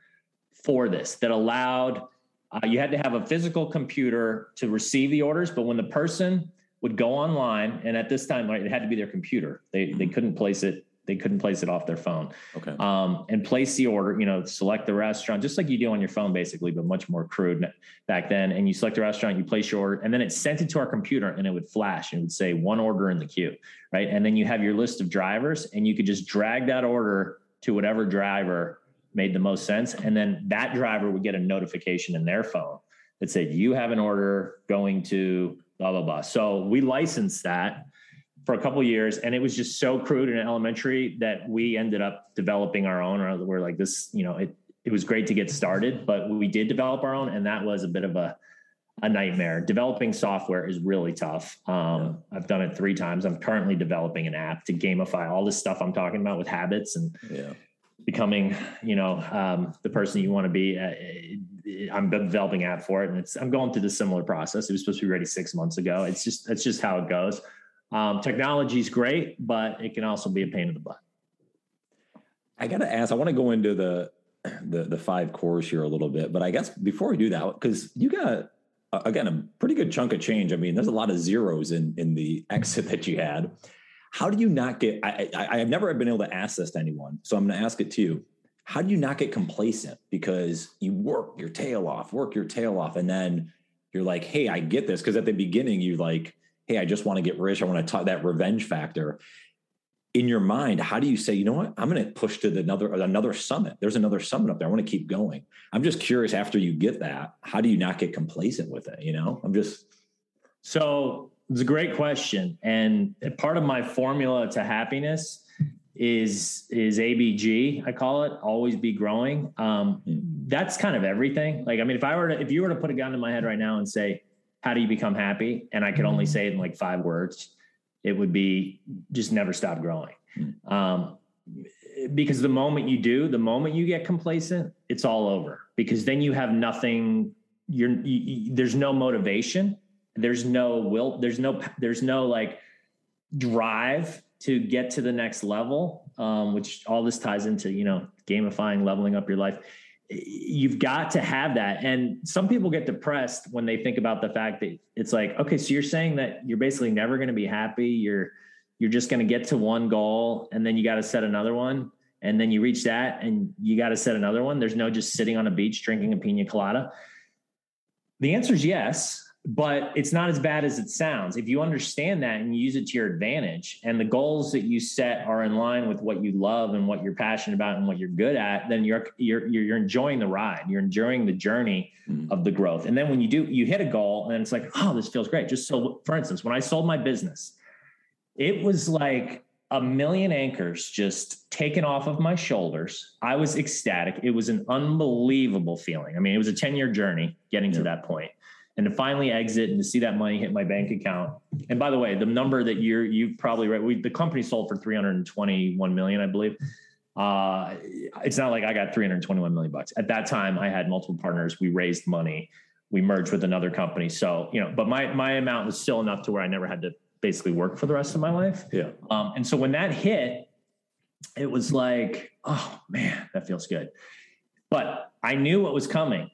for 0.64 0.90
this 0.90 1.16
that 1.16 1.32
allowed, 1.32 2.04
uh, 2.52 2.66
you 2.66 2.80
had 2.80 2.92
to 2.92 2.98
have 2.98 3.14
a 3.14 3.26
physical 3.26 3.66
computer 3.66 4.50
to 4.56 4.70
receive 4.70 5.12
the 5.12 5.22
orders, 5.22 5.52
but 5.52 5.64
when 5.64 5.78
the 5.78 5.84
person 5.84 6.52
would 6.82 6.96
go 6.96 7.14
online, 7.14 7.82
and 7.84 7.96
at 7.96 8.10
this 8.10 8.26
time, 8.26 8.50
right, 8.50 8.62
it 8.62 8.72
had 8.72 8.82
to 8.82 8.88
be 8.88 8.96
their 8.96 9.08
computer. 9.08 9.62
They, 9.72 9.86
they 9.86 9.92
mm-hmm. 9.92 10.14
couldn't 10.14 10.36
place 10.36 10.64
it 10.64 10.86
they 11.06 11.16
couldn't 11.16 11.40
place 11.40 11.64
it 11.64 11.70
off 11.70 11.86
their 11.86 11.98
phone. 11.98 12.30
Okay. 12.56 12.76
Um, 12.80 13.26
and 13.30 13.44
place 13.44 13.76
the 13.76 13.88
order, 13.88 14.20
you 14.20 14.26
know, 14.26 14.46
select 14.46 14.86
the 14.86 14.94
restaurant 14.94 15.42
just 15.42 15.58
like 15.58 15.68
you 15.68 15.78
do 15.78 15.92
on 15.92 16.00
your 16.00 16.10
phone, 16.10 16.32
basically, 16.32 16.72
but 16.72 16.86
much 16.86 17.10
more 17.10 17.26
crude 17.26 17.66
back 18.08 18.30
then. 18.30 18.52
And 18.52 18.68
you 18.68 18.74
select 18.74 18.96
the 18.96 19.02
restaurant, 19.02 19.38
you 19.38 19.44
place 19.44 19.72
your 19.72 19.82
order, 19.82 20.02
and 20.02 20.14
then 20.14 20.22
it 20.22 20.32
sent 20.32 20.62
it 20.62 20.70
to 20.70 20.80
our 20.80 20.86
computer 20.86 21.30
and 21.30 21.48
it 21.48 21.52
would 21.52 21.68
flash 21.68 22.14
and 22.14 22.20
it 22.20 22.24
would 22.24 22.32
say 22.32 22.54
one 22.54 22.80
order 22.80 23.10
in 23.10 23.18
the 23.18 23.26
queue, 23.26 23.56
right? 23.92 24.08
And 24.08 24.24
then 24.24 24.36
you 24.36 24.46
have 24.46 24.64
your 24.64 24.76
list 24.76 25.02
of 25.02 25.10
drivers 25.10 25.66
and 25.74 25.88
you 25.88 25.96
could 25.96 26.06
just 26.06 26.28
drag 26.28 26.68
that 26.68 26.84
order 26.84 27.40
to 27.62 27.74
whatever 27.74 28.06
driver 28.06 28.82
made 29.14 29.34
the 29.34 29.40
most 29.40 29.66
sense. 29.66 29.94
And 29.94 30.16
then 30.16 30.46
that 30.48 30.74
driver 30.74 31.10
would 31.10 31.24
get 31.24 31.36
a 31.36 31.40
notification 31.40 32.16
in 32.16 32.26
their 32.26 32.44
phone 32.44 32.78
that 33.20 33.30
said, 33.30 33.52
you 33.52 33.74
have 33.74 33.92
an 33.92 34.00
order 34.00 34.60
going 34.70 35.04
to 35.04 35.58
blah, 35.78 35.92
blah, 35.92 36.02
blah. 36.04 36.22
So 36.22 36.66
we 36.66 36.80
licensed 36.80 37.44
that 37.44 37.88
for 38.46 38.56
a 38.56 38.62
couple 38.62 38.82
years 38.82 39.18
and 39.18 39.36
it 39.36 39.40
was 39.40 39.56
just 39.56 39.80
so 39.80 40.00
crude 40.00 40.30
and 40.30 40.40
elementary 40.40 41.18
that 41.20 41.48
we 41.48 41.78
ended 41.78 42.02
up 42.02 42.34
developing 42.36 42.86
our 42.86 43.02
own. 43.02 43.22
Or 43.22 43.38
we're 43.38 43.60
like 43.60 43.78
this 43.78 44.10
you 44.14 44.24
know 44.24 44.38
it 44.38 44.56
it 44.84 44.92
was 44.92 45.04
great 45.04 45.28
to 45.28 45.34
get 45.36 45.52
started 45.52 46.08
but 46.08 46.30
we 46.30 46.48
did 46.48 46.68
develop 46.68 47.04
our 47.04 47.14
own 47.14 47.30
and 47.30 47.46
that 47.46 47.64
was 47.64 47.84
a 47.84 47.88
bit 47.88 48.04
of 48.04 48.16
a 48.16 48.36
a 49.04 49.10
nightmare. 49.10 49.62
Developing 49.62 50.14
software 50.14 50.68
is 50.68 50.80
really 50.80 51.14
tough. 51.14 51.58
Um, 51.66 52.20
yeah. 52.32 52.38
i've 52.38 52.48
done 52.48 52.62
it 52.62 52.76
three 52.76 52.94
times. 52.94 53.26
I'm 53.26 53.38
currently 53.38 53.76
developing 53.76 54.28
an 54.28 54.36
app 54.36 54.66
to 54.66 54.74
gamify 54.74 55.30
all 55.30 55.46
this 55.46 55.58
stuff 55.58 55.82
i'm 55.82 55.94
talking 55.94 56.22
about 56.22 56.38
with 56.38 56.48
habits 56.48 56.96
and 56.96 57.16
yeah. 57.30 57.54
becoming 58.06 58.56
you 58.84 58.96
know 58.96 59.24
um, 59.32 59.74
the 59.84 59.90
person 59.90 60.22
you 60.22 60.32
want 60.32 60.46
to 60.46 60.50
be. 60.50 60.78
Uh, 60.78 60.94
i'm 61.94 62.10
developing 62.10 62.64
app 62.64 62.82
for 62.82 63.04
it 63.04 63.10
and 63.10 63.18
it's 63.18 63.38
i'm 63.38 63.50
going 63.50 63.72
through 63.72 63.82
the 63.82 63.90
similar 63.90 64.24
process. 64.24 64.70
It 64.70 64.74
was 64.74 64.82
supposed 64.82 65.00
to 65.00 65.06
be 65.06 65.12
ready 65.12 65.26
six 65.26 65.54
months 65.54 65.78
ago. 65.78 66.04
It's 66.04 66.24
just 66.24 66.46
that's 66.46 66.64
just 66.64 66.82
how 66.82 66.98
it 66.98 67.08
goes 67.08 67.42
um, 67.92 68.22
technology 68.22 68.80
is 68.80 68.90
great, 68.90 69.36
but 69.46 69.84
it 69.84 69.94
can 69.94 70.04
also 70.04 70.30
be 70.30 70.44
a 70.44 70.48
pain 70.48 70.70
in 70.70 70.74
the 70.74 70.80
butt. 70.80 71.00
I 72.58 72.68
got 72.68 72.78
to 72.78 72.92
ask. 72.92 73.12
I 73.12 73.16
want 73.16 73.28
to 73.28 73.34
go 73.36 73.52
into 73.52 73.74
the 73.74 74.12
the 74.64 74.84
the 74.84 74.98
five 74.98 75.34
cores 75.34 75.70
here 75.70 75.84
a 75.84 75.88
little 75.88 76.10
bit, 76.10 76.32
but 76.32 76.42
I 76.42 76.52
guess 76.52 76.70
before 76.70 77.10
we 77.10 77.18
do 77.18 77.30
that, 77.30 77.54
because 77.56 77.92
you 77.96 78.10
got 78.10 78.52
again 78.94 79.28
a 79.28 79.44
pretty 79.60 79.76
good 79.76 79.92
chunk 79.92 80.14
of 80.14 80.20
change. 80.20 80.54
I 80.54 80.56
mean, 80.56 80.76
there's 80.76 80.88
a 80.88 80.92
lot 80.92 81.10
of 81.10 81.20
zeros 81.20 81.72
in 81.72 81.94
in 81.98 82.14
the 82.14 82.46
exit 82.50 82.88
that 82.90 83.08
you 83.08 83.18
had. 83.18 83.52
How 84.12 84.30
do 84.30 84.38
you 84.38 84.50
not 84.50 84.80
get? 84.80 85.00
I, 85.04 85.30
I, 85.36 85.48
I 85.56 85.58
have 85.58 85.70
never 85.70 85.94
been 85.94 86.08
able 86.08 86.20
to 86.20 86.34
ask 86.34 86.58
this 86.58 86.72
to 86.72 86.80
anyone, 86.80 87.20
so 87.24 87.36
I'm 87.36 87.48
going 87.48 87.58
to 87.58 87.66
ask 87.66 87.82
it 87.82 87.92
to 87.92 88.02
you. 88.02 88.26
How 88.64 88.82
do 88.82 88.90
you 88.90 88.98
not 88.98 89.18
get 89.18 89.32
complacent? 89.32 90.00
Because 90.10 90.76
you 90.80 90.94
work 90.94 91.40
your 91.40 91.50
tail 91.50 91.88
off, 91.88 92.14
work 92.14 92.36
your 92.36 92.46
tail 92.46 92.80
off, 92.80 92.96
and 92.96 93.10
then 93.10 93.52
you're 93.92 94.04
like, 94.04 94.24
"Hey, 94.24 94.48
I 94.50 94.60
get 94.60 94.86
this." 94.86 95.02
Because 95.02 95.16
at 95.16 95.26
the 95.26 95.32
beginning, 95.32 95.82
you 95.82 95.98
like 95.98 96.36
hey, 96.72 96.78
I 96.78 96.86
just 96.86 97.06
want 97.06 97.18
to 97.18 97.22
get 97.22 97.38
rich. 97.40 97.62
I 97.62 97.66
want 97.66 97.86
to 97.86 97.92
talk 97.92 98.06
that 98.06 98.24
revenge 98.24 98.64
factor. 98.64 99.20
In 100.14 100.28
your 100.28 100.40
mind, 100.40 100.82
how 100.82 101.00
do 101.00 101.08
you 101.08 101.16
say, 101.16 101.34
you 101.34 101.46
know 101.46 101.54
what? 101.54 101.74
I'm 101.78 101.90
going 101.90 102.04
to 102.04 102.12
push 102.12 102.40
to 102.40 102.50
the 102.50 102.60
another 102.60 102.94
another 102.94 103.34
summit. 103.34 103.78
There's 103.80 103.96
another 103.96 104.20
summit 104.20 104.52
up 104.52 104.60
there. 104.60 104.68
I 104.68 104.72
want 104.72 104.86
to 104.86 104.90
keep 104.90 105.08
going. 105.08 105.46
I'm 105.72 105.84
just 105.84 106.00
curious. 106.02 106.34
After 106.34 106.58
you 106.58 106.74
get 106.74 107.00
that, 107.00 107.36
how 107.42 107.62
do 107.62 107.70
you 107.70 107.78
not 107.78 107.98
get 107.98 108.14
complacent 108.14 108.70
with 108.70 108.88
it? 108.88 109.02
You 109.02 109.14
know, 109.14 109.40
I'm 109.44 109.54
just. 109.54 109.86
So 110.64 111.32
it's 111.50 111.62
a 111.62 111.66
great 111.66 111.96
question, 111.96 112.58
and 112.62 113.16
part 113.38 113.56
of 113.58 113.64
my 113.64 113.82
formula 113.82 114.52
to 114.52 114.64
happiness 114.64 115.46
is 115.96 116.66
is 116.70 117.00
ABG. 117.00 117.88
I 117.88 117.94
call 117.94 118.24
it 118.24 118.34
always 118.42 118.76
be 118.76 118.92
growing. 118.92 119.54
Um, 119.58 120.02
hmm. 120.06 120.20
that's 120.48 120.76
kind 120.76 120.96
of 120.96 121.06
everything. 121.06 121.64
Like, 121.64 121.80
I 121.80 121.84
mean, 121.86 121.96
if 121.96 122.04
I 122.04 122.18
were 122.18 122.30
to, 122.30 122.42
if 122.42 122.52
you 122.52 122.64
were 122.64 122.70
to 122.70 122.76
put 122.76 122.90
a 122.90 122.94
gun 122.94 123.14
to 123.14 123.18
my 123.18 123.32
head 123.32 123.46
right 123.46 123.60
now 123.60 123.78
and 123.78 123.88
say, 123.88 124.24
how 124.62 124.74
do 124.74 124.80
you 124.80 124.88
become 124.88 125.16
happy? 125.16 125.68
And 125.72 125.84
I 125.84 125.92
could 125.92 126.06
only 126.06 126.26
mm-hmm. 126.26 126.32
say 126.32 126.48
it 126.48 126.54
in 126.54 126.60
like 126.60 126.78
five 126.78 127.02
words. 127.02 127.56
It 128.04 128.14
would 128.14 128.32
be 128.32 128.82
just 129.12 129.32
never 129.32 129.54
stop 129.54 129.82
growing. 129.82 130.16
Mm. 130.38 130.72
Um, 130.72 131.18
because 132.14 132.42
the 132.42 132.50
moment 132.50 132.88
you 132.88 133.00
do, 133.00 133.28
the 133.28 133.38
moment 133.38 133.76
you 133.76 133.86
get 133.86 134.06
complacent, 134.06 134.74
it's 134.90 135.06
all 135.06 135.28
over. 135.28 135.62
Because 135.76 136.06
then 136.06 136.22
you 136.22 136.34
have 136.34 136.52
nothing. 136.52 137.36
You're 137.68 137.92
you, 137.92 138.20
you, 138.20 138.56
there's 138.56 138.76
no 138.76 138.94
motivation. 138.94 139.78
There's 140.16 140.46
no 140.46 140.78
will. 140.78 141.18
There's 141.18 141.40
no 141.40 141.62
there's 141.80 142.02
no 142.02 142.28
like 142.28 142.60
drive 143.38 144.24
to 144.40 144.60
get 144.60 144.92
to 144.92 145.02
the 145.02 145.12
next 145.12 145.44
level. 145.44 146.12
Um, 146.18 146.54
which 146.54 146.84
all 146.88 147.04
this 147.04 147.20
ties 147.20 147.46
into 147.46 147.72
you 147.72 147.84
know 147.84 148.08
gamifying, 148.28 148.84
leveling 148.84 149.16
up 149.16 149.28
your 149.28 149.38
life 149.38 149.60
you've 150.12 150.80
got 150.80 151.12
to 151.12 151.22
have 151.22 151.56
that. 151.56 151.84
And 151.84 152.28
some 152.28 152.48
people 152.48 152.70
get 152.70 152.86
depressed 152.86 153.48
when 153.52 153.66
they 153.66 153.78
think 153.78 153.98
about 153.98 154.22
the 154.22 154.30
fact 154.30 154.60
that 154.60 154.78
it's 154.96 155.14
like, 155.14 155.40
okay, 155.40 155.58
so 155.58 155.74
you're 155.74 155.84
saying 155.84 156.18
that 156.18 156.42
you're 156.46 156.58
basically 156.58 156.92
never 156.92 157.18
going 157.18 157.28
to 157.28 157.34
be 157.34 157.46
happy. 157.46 157.88
You're 157.88 158.32
you're 158.80 158.90
just 158.90 159.10
going 159.10 159.20
to 159.20 159.26
get 159.26 159.48
to 159.50 159.58
one 159.58 159.90
goal 159.90 160.50
and 160.52 160.66
then 160.66 160.76
you 160.76 160.84
got 160.84 160.96
to 160.96 161.04
set 161.04 161.24
another 161.24 161.54
one 161.54 161.92
and 162.24 162.42
then 162.42 162.52
you 162.52 162.62
reach 162.62 162.84
that 162.86 163.24
and 163.24 163.54
you 163.62 163.78
got 163.78 163.90
to 163.90 163.98
set 163.98 164.16
another 164.16 164.42
one. 164.44 164.60
There's 164.60 164.76
no 164.76 164.90
just 164.90 165.14
sitting 165.14 165.38
on 165.38 165.46
a 165.46 165.52
beach 165.52 165.84
drinking 165.84 166.14
a 166.14 166.18
pina 166.18 166.46
colada. 166.46 166.92
The 168.22 168.34
answer 168.34 168.56
is 168.56 168.66
yes 168.66 169.24
but 169.46 169.92
it's 169.96 170.14
not 170.14 170.30
as 170.30 170.38
bad 170.38 170.64
as 170.64 170.78
it 170.78 170.90
sounds. 170.90 171.36
If 171.36 171.48
you 171.50 171.62
understand 171.62 172.22
that 172.22 172.42
and 172.42 172.56
you 172.56 172.62
use 172.62 172.76
it 172.76 172.86
to 172.88 172.98
your 172.98 173.08
advantage, 173.08 173.80
and 173.84 174.00
the 174.00 174.06
goals 174.06 174.52
that 174.52 174.62
you 174.62 174.80
set 174.80 175.26
are 175.26 175.44
in 175.44 175.56
line 175.56 175.90
with 175.90 176.02
what 176.02 176.24
you 176.24 176.34
love 176.34 176.76
and 176.76 176.88
what 176.88 177.04
you're 177.04 177.16
passionate 177.16 177.56
about 177.56 177.78
and 177.78 177.88
what 177.88 177.98
you're 177.98 178.10
good 178.10 178.36
at, 178.36 178.70
then 178.70 178.84
you're 178.84 179.08
you're 179.18 179.48
you're 179.48 179.78
enjoying 179.78 180.20
the 180.20 180.28
ride. 180.28 180.66
You're 180.70 180.82
enjoying 180.82 181.26
the 181.26 181.32
journey 181.32 181.92
mm-hmm. 182.08 182.32
of 182.32 182.44
the 182.44 182.52
growth. 182.52 182.86
And 182.86 182.96
then 182.96 183.10
when 183.10 183.20
you 183.20 183.28
do, 183.28 183.44
you 183.46 183.66
hit 183.66 183.82
a 183.82 183.86
goal, 183.86 184.30
and 184.30 184.42
it's 184.42 184.52
like, 184.52 184.70
oh, 184.76 184.94
this 184.94 185.08
feels 185.08 185.28
great. 185.28 185.50
Just 185.50 185.68
so, 185.68 186.02
for 186.06 186.16
instance, 186.16 186.44
when 186.44 186.54
I 186.54 186.60
sold 186.60 186.86
my 186.86 186.98
business, 186.98 187.54
it 188.36 188.64
was 188.64 188.88
like 188.88 189.44
a 189.72 189.82
million 189.82 190.32
anchors 190.32 190.88
just 190.88 191.50
taken 191.50 191.84
off 191.84 192.06
of 192.06 192.20
my 192.20 192.36
shoulders. 192.36 193.16
I 193.24 193.38
was 193.38 193.58
ecstatic. 193.58 194.20
It 194.22 194.32
was 194.32 194.50
an 194.50 194.66
unbelievable 194.70 195.78
feeling. 195.78 196.16
I 196.16 196.20
mean, 196.20 196.36
it 196.36 196.38
was 196.38 196.50
a 196.50 196.54
10 196.54 196.76
year 196.76 196.92
journey 196.92 197.38
getting 197.52 197.72
to 197.72 197.84
that 197.84 198.04
point 198.04 198.30
and 198.78 198.86
to 198.86 198.92
finally 198.92 199.32
exit 199.32 199.70
and 199.70 199.80
to 199.80 199.84
see 199.84 200.00
that 200.00 200.18
money 200.18 200.40
hit 200.40 200.54
my 200.54 200.64
bank 200.64 200.92
account. 200.92 201.34
And 201.70 201.78
by 201.78 201.90
the 201.90 202.00
way, 202.00 202.16
the 202.16 202.26
number 202.26 202.64
that 202.64 202.82
you're 202.82 203.06
you 203.06 203.36
probably 203.38 203.68
right, 203.68 203.82
we 203.82 204.02
the 204.02 204.10
company 204.10 204.42
sold 204.42 204.70
for 204.70 204.78
321 204.78 205.96
million, 205.96 206.22
I 206.22 206.28
believe. 206.28 206.56
Uh, 207.16 207.76
it's 208.24 208.38
not 208.38 208.52
like 208.52 208.64
I 208.64 208.74
got 208.74 208.94
321 208.94 209.54
million 209.54 209.72
bucks. 209.72 209.92
At 209.98 210.08
that 210.08 210.26
time, 210.26 210.58
I 210.58 210.70
had 210.70 210.90
multiple 210.90 211.18
partners. 211.22 211.60
We 211.60 211.70
raised 211.70 212.08
money. 212.08 212.50
We 212.90 213.02
merged 213.02 213.32
with 213.32 213.44
another 213.44 213.70
company. 213.70 214.08
So, 214.08 214.50
you 214.54 214.62
know, 214.62 214.74
but 214.76 214.88
my 214.88 215.14
my 215.14 215.34
amount 215.34 215.66
was 215.66 215.80
still 215.80 216.00
enough 216.00 216.24
to 216.24 216.32
where 216.32 216.42
I 216.42 216.48
never 216.48 216.68
had 216.68 216.82
to 216.84 216.92
basically 217.20 217.52
work 217.52 217.78
for 217.78 217.86
the 217.86 217.94
rest 217.94 218.16
of 218.16 218.22
my 218.22 218.32
life. 218.32 218.66
Yeah. 218.72 218.92
Um, 219.10 219.34
and 219.36 219.46
so 219.46 219.58
when 219.58 219.74
that 219.74 219.94
hit, 219.94 220.50
it 221.38 221.50
was 221.50 221.72
like, 221.72 222.32
oh 222.46 222.80
man, 222.90 223.30
that 223.34 223.48
feels 223.48 223.68
good. 223.68 223.90
But 224.70 225.12
I 225.22 225.36
knew 225.36 225.62
what 225.62 225.74
was 225.74 225.88
coming 225.88 226.32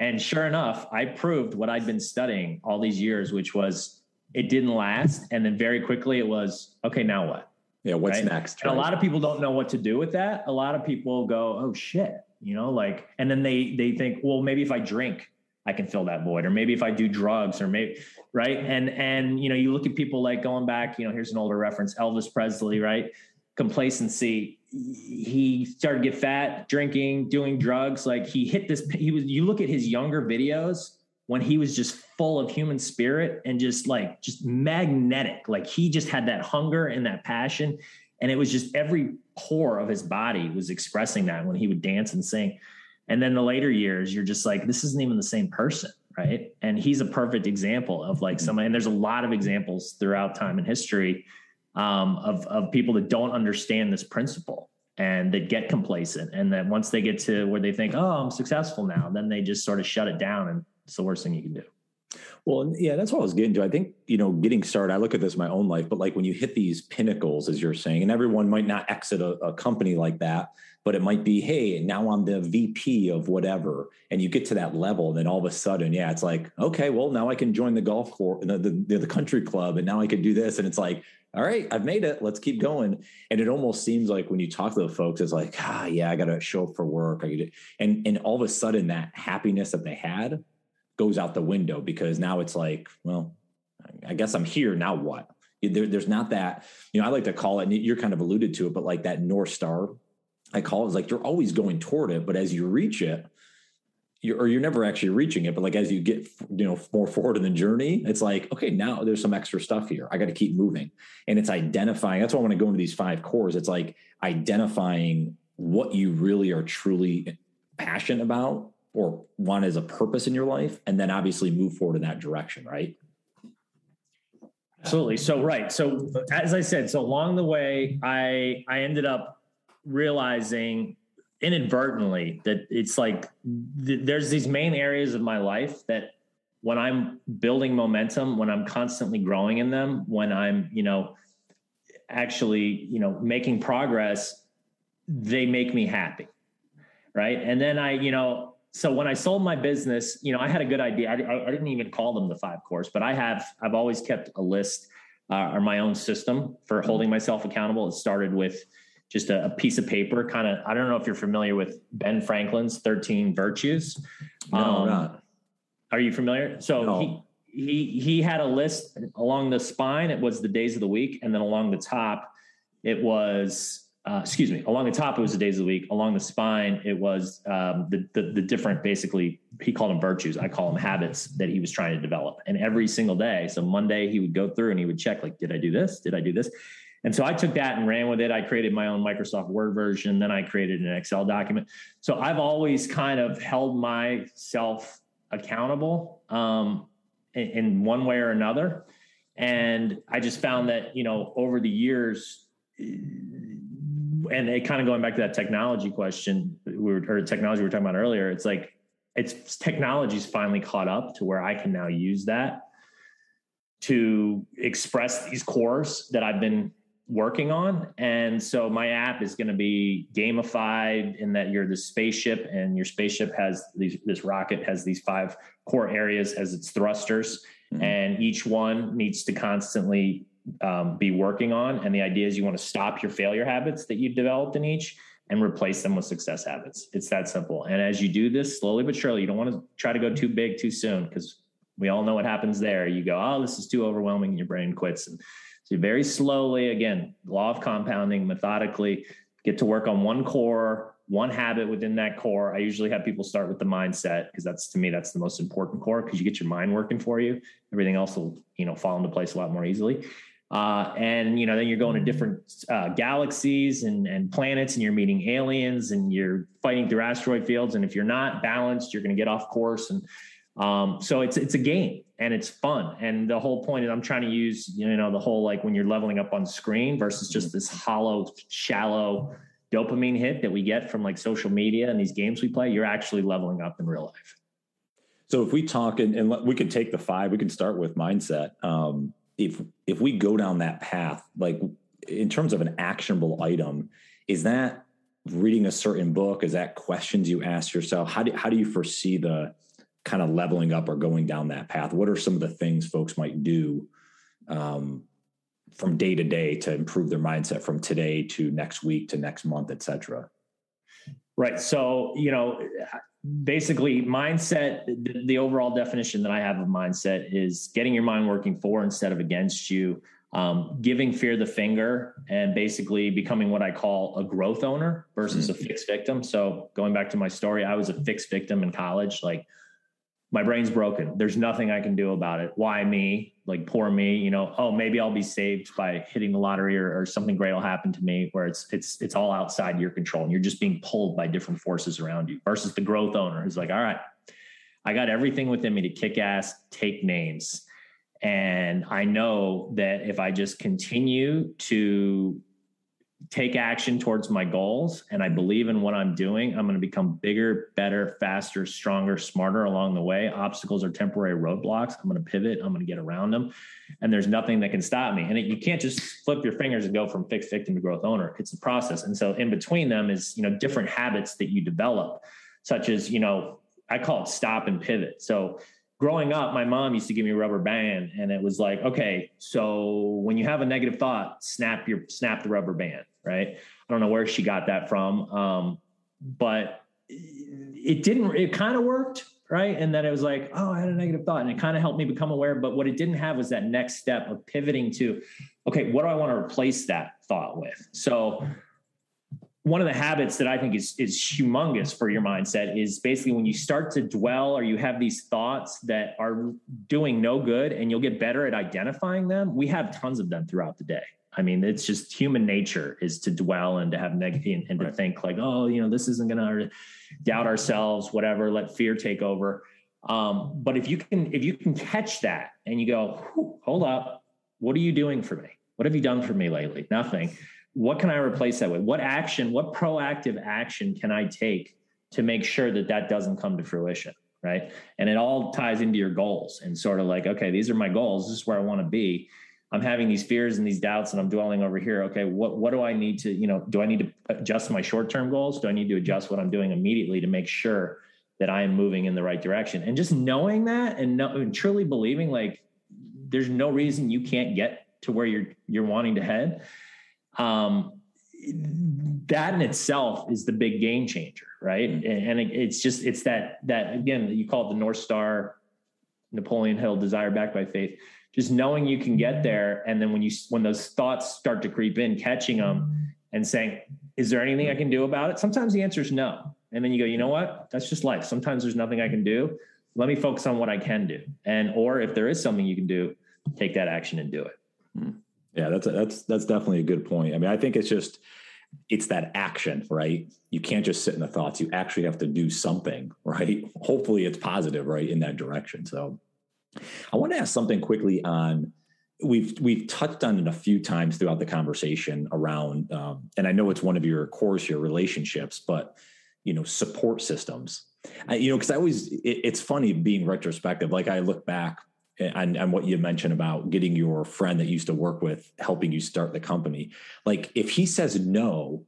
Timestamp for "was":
3.54-4.02, 6.26-6.76, 29.10-29.24, 31.58-31.76, 38.36-38.50, 40.50-40.70, 63.22-63.34, 170.20-170.40, 173.02-173.88, 175.20-175.32, 176.98-177.42, 181.60-181.70, 327.74-327.88, 378.40-378.58, 390.10-390.22, 393.36-393.48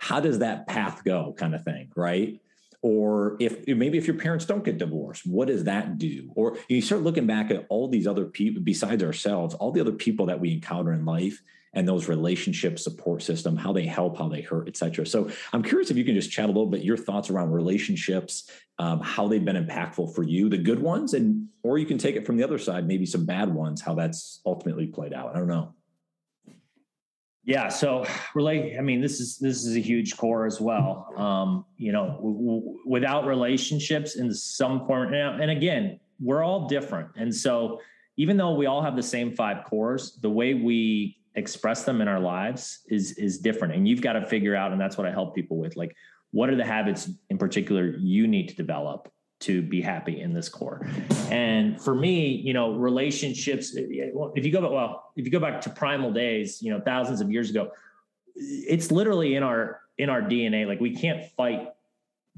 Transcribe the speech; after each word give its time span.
how 0.00 0.20
does 0.20 0.38
that 0.38 0.68
path 0.68 1.02
go 1.04 1.34
kind 1.36 1.54
of 1.54 1.64
thing 1.64 1.90
right? 1.96 2.40
Or 2.80 3.36
if 3.40 3.66
maybe 3.66 3.98
if 3.98 4.06
your 4.06 4.16
parents 4.16 4.44
don't 4.44 4.64
get 4.64 4.78
divorced 4.78 5.26
what 5.26 5.48
does 5.48 5.64
that 5.64 5.98
do? 5.98 6.30
Or 6.34 6.56
you 6.68 6.80
start 6.80 7.02
looking 7.02 7.26
back 7.26 7.50
at 7.50 7.66
all 7.68 7.88
these 7.88 8.06
other 8.06 8.26
people 8.26 8.62
besides 8.62 9.02
ourselves 9.02 9.54
all 9.54 9.72
the 9.72 9.80
other 9.80 9.92
people 9.92 10.26
that 10.26 10.40
we 10.40 10.52
encounter 10.52 10.92
in 10.92 11.04
life 11.04 11.42
and 11.74 11.86
those 11.86 12.08
relationship 12.08 12.78
support 12.78 13.22
system, 13.22 13.56
how 13.56 13.72
they 13.72 13.86
help, 13.86 14.18
how 14.18 14.28
they 14.28 14.40
hurt, 14.40 14.68
et 14.68 14.76
cetera. 14.76 15.06
So 15.06 15.30
I'm 15.52 15.62
curious 15.62 15.90
if 15.90 15.96
you 15.96 16.04
can 16.04 16.14
just 16.14 16.30
chat 16.30 16.46
a 16.46 16.48
little 16.48 16.66
bit 16.66 16.82
your 16.82 16.96
thoughts 16.96 17.30
around 17.30 17.50
relationships, 17.50 18.50
um, 18.78 19.00
how 19.00 19.28
they've 19.28 19.44
been 19.44 19.62
impactful 19.62 20.14
for 20.14 20.22
you, 20.22 20.48
the 20.48 20.58
good 20.58 20.80
ones, 20.80 21.14
and 21.14 21.48
or 21.62 21.78
you 21.78 21.86
can 21.86 21.98
take 21.98 22.16
it 22.16 22.24
from 22.24 22.36
the 22.36 22.44
other 22.44 22.58
side, 22.58 22.86
maybe 22.86 23.04
some 23.04 23.26
bad 23.26 23.52
ones, 23.52 23.80
how 23.80 23.94
that's 23.94 24.40
ultimately 24.46 24.86
played 24.86 25.12
out. 25.12 25.34
I 25.34 25.38
don't 25.38 25.48
know. 25.48 25.74
Yeah, 27.44 27.68
so 27.68 28.04
relate. 28.34 28.76
I 28.78 28.82
mean, 28.82 29.00
this 29.00 29.20
is 29.20 29.38
this 29.38 29.64
is 29.64 29.74
a 29.76 29.80
huge 29.80 30.16
core 30.16 30.44
as 30.44 30.60
well. 30.60 31.12
Um, 31.16 31.64
you 31.78 31.92
know, 31.92 32.08
w- 32.16 32.36
w- 32.36 32.78
without 32.86 33.26
relationships 33.26 34.16
in 34.16 34.32
some 34.34 34.86
form, 34.86 35.14
and 35.14 35.50
again, 35.50 35.98
we're 36.20 36.42
all 36.42 36.68
different, 36.68 37.08
and 37.16 37.34
so 37.34 37.80
even 38.18 38.36
though 38.36 38.54
we 38.54 38.66
all 38.66 38.82
have 38.82 38.96
the 38.96 39.02
same 39.02 39.34
five 39.34 39.64
cores, 39.64 40.18
the 40.20 40.28
way 40.28 40.52
we 40.52 41.17
express 41.38 41.84
them 41.84 42.00
in 42.00 42.08
our 42.08 42.20
lives 42.20 42.80
is 42.88 43.12
is 43.12 43.38
different. 43.38 43.74
And 43.74 43.88
you've 43.88 44.02
got 44.02 44.14
to 44.14 44.26
figure 44.26 44.54
out 44.54 44.72
and 44.72 44.80
that's 44.80 44.98
what 44.98 45.06
i 45.06 45.10
help 45.10 45.34
people 45.34 45.56
with 45.56 45.76
like 45.76 45.94
what 46.30 46.50
are 46.50 46.56
the 46.56 46.64
habits 46.64 47.10
in 47.30 47.38
particular 47.38 47.96
you 47.96 48.26
need 48.26 48.48
to 48.48 48.54
develop 48.54 49.10
to 49.40 49.62
be 49.62 49.80
happy 49.80 50.20
in 50.20 50.34
this 50.34 50.48
core? 50.48 50.86
And 51.30 51.80
for 51.80 51.94
me 51.94 52.28
you 52.28 52.52
know 52.52 52.72
relationships 52.72 53.76
eh, 53.76 54.10
if 54.34 54.44
you 54.44 54.52
go 54.52 54.60
back 54.60 54.70
well 54.70 55.12
if 55.16 55.24
you 55.24 55.30
go 55.30 55.40
back 55.40 55.60
to 55.62 55.70
primal 55.70 56.12
days 56.12 56.60
you 56.60 56.70
know 56.72 56.80
thousands 56.80 57.20
of 57.20 57.30
years 57.30 57.50
ago 57.50 57.70
it's 58.34 58.90
literally 58.90 59.34
in 59.34 59.42
our 59.42 59.80
in 59.96 60.08
our 60.10 60.22
dna 60.22 60.66
like 60.66 60.80
we 60.80 60.94
can't 60.94 61.24
fight 61.36 61.68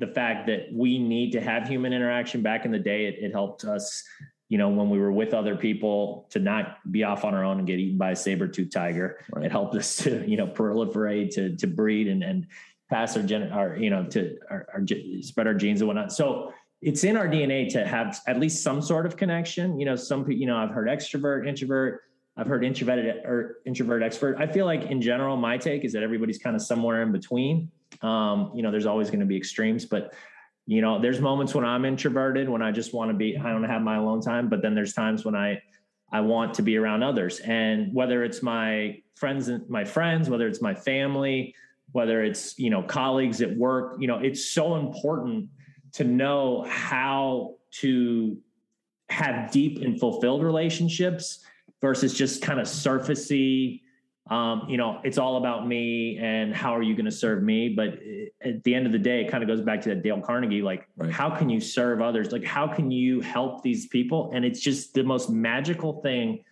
the 0.00 0.06
fact 0.06 0.46
that 0.46 0.72
we 0.72 0.98
need 0.98 1.30
to 1.32 1.40
have 1.40 1.68
human 1.68 1.92
interaction. 1.92 2.42
Back 2.42 2.64
in 2.64 2.72
the 2.72 2.78
day 2.78 3.04
it, 3.04 3.16
it 3.20 3.32
helped 3.32 3.64
us 3.64 4.02
you 4.50 4.58
know, 4.58 4.68
when 4.68 4.90
we 4.90 4.98
were 4.98 5.12
with 5.12 5.32
other 5.32 5.56
people 5.56 6.26
to 6.30 6.40
not 6.40 6.78
be 6.90 7.04
off 7.04 7.24
on 7.24 7.34
our 7.34 7.44
own 7.44 7.58
and 7.58 7.66
get 7.68 7.78
eaten 7.78 7.96
by 7.96 8.10
a 8.10 8.16
saber 8.16 8.48
tooth 8.48 8.70
tiger. 8.70 9.24
Right. 9.32 9.46
It 9.46 9.52
helped 9.52 9.76
us 9.76 9.96
to, 10.02 10.28
you 10.28 10.36
know, 10.36 10.48
proliferate, 10.48 11.30
to, 11.36 11.56
to 11.56 11.66
breed 11.68 12.08
and, 12.08 12.22
and 12.24 12.48
pass 12.90 13.16
our 13.16 13.22
gen, 13.22 13.50
our, 13.52 13.76
you 13.76 13.90
know, 13.90 14.04
to 14.06 14.36
our, 14.50 14.66
our, 14.74 14.84
spread 15.22 15.46
our 15.46 15.54
genes 15.54 15.80
and 15.80 15.88
whatnot. 15.88 16.12
So 16.12 16.52
it's 16.82 17.04
in 17.04 17.16
our 17.16 17.28
DNA 17.28 17.70
to 17.74 17.86
have 17.86 18.20
at 18.26 18.40
least 18.40 18.64
some 18.64 18.82
sort 18.82 19.06
of 19.06 19.16
connection. 19.16 19.78
You 19.78 19.86
know, 19.86 19.94
some 19.94 20.24
people, 20.24 20.40
you 20.40 20.46
know, 20.46 20.56
I've 20.56 20.70
heard 20.70 20.88
extrovert, 20.88 21.46
introvert, 21.46 22.02
I've 22.36 22.48
heard 22.48 22.64
introverted 22.64 23.24
or 23.24 23.58
introvert 23.66 24.02
expert. 24.02 24.36
I 24.36 24.48
feel 24.48 24.66
like 24.66 24.82
in 24.82 25.00
general, 25.00 25.36
my 25.36 25.58
take 25.58 25.84
is 25.84 25.92
that 25.92 26.02
everybody's 26.02 26.38
kind 26.38 26.56
of 26.56 26.62
somewhere 26.62 27.02
in 27.02 27.12
between. 27.12 27.70
Um, 28.02 28.50
you 28.52 28.62
know, 28.62 28.72
there's 28.72 28.86
always 28.86 29.10
going 29.10 29.20
to 29.20 29.26
be 29.26 29.36
extremes, 29.36 29.84
but 29.84 30.12
you 30.66 30.80
know, 30.80 31.00
there's 31.00 31.20
moments 31.20 31.54
when 31.54 31.64
I'm 31.64 31.84
introverted, 31.84 32.48
when 32.48 32.62
I 32.62 32.70
just 32.70 32.94
want 32.94 33.10
to 33.10 33.16
be, 33.16 33.36
I 33.36 33.50
don't 33.50 33.64
have 33.64 33.82
my 33.82 33.96
alone 33.96 34.20
time, 34.20 34.48
but 34.48 34.62
then 34.62 34.74
there's 34.74 34.92
times 34.92 35.24
when 35.24 35.34
I, 35.34 35.62
I 36.12 36.20
want 36.20 36.54
to 36.54 36.62
be 36.62 36.76
around 36.76 37.02
others. 37.02 37.40
And 37.40 37.92
whether 37.94 38.24
it's 38.24 38.42
my 38.42 39.00
friends 39.14 39.48
and 39.48 39.68
my 39.68 39.84
friends, 39.84 40.28
whether 40.30 40.46
it's 40.46 40.62
my 40.62 40.74
family, 40.74 41.54
whether 41.92 42.22
it's, 42.22 42.58
you 42.58 42.70
know, 42.70 42.82
colleagues 42.82 43.42
at 43.42 43.56
work, 43.56 43.96
you 43.98 44.06
know, 44.06 44.18
it's 44.18 44.44
so 44.44 44.76
important 44.76 45.48
to 45.92 46.04
know 46.04 46.64
how 46.68 47.56
to 47.72 48.36
have 49.08 49.50
deep 49.50 49.82
and 49.82 49.98
fulfilled 49.98 50.42
relationships 50.42 51.44
versus 51.80 52.14
just 52.14 52.42
kind 52.42 52.60
of 52.60 52.66
surfacey 52.66 53.80
um, 54.30 54.66
you 54.68 54.76
know, 54.76 55.00
it's 55.02 55.18
all 55.18 55.38
about 55.38 55.66
me 55.66 56.16
and 56.18 56.54
how 56.54 56.76
are 56.76 56.82
you 56.82 56.94
going 56.94 57.04
to 57.04 57.10
serve 57.10 57.42
me? 57.42 57.68
But 57.68 57.98
at 58.40 58.62
the 58.62 58.76
end 58.76 58.86
of 58.86 58.92
the 58.92 58.98
day, 58.98 59.22
it 59.22 59.28
kind 59.28 59.42
of 59.42 59.48
goes 59.48 59.60
back 59.60 59.80
to 59.82 59.88
that 59.88 60.04
Dale 60.04 60.20
Carnegie, 60.20 60.62
like, 60.62 60.86
right. 60.96 61.10
how 61.10 61.30
can 61.30 61.48
you 61.50 61.58
serve 61.58 62.00
others? 62.00 62.30
Like, 62.30 62.44
how 62.44 62.68
can 62.68 62.92
you 62.92 63.20
help 63.20 63.64
these 63.64 63.88
people? 63.88 64.30
And 64.32 64.44
it's 64.44 64.60
just 64.60 64.94
the 64.94 65.02
most 65.02 65.30
magical 65.30 66.00
thing 66.00 66.44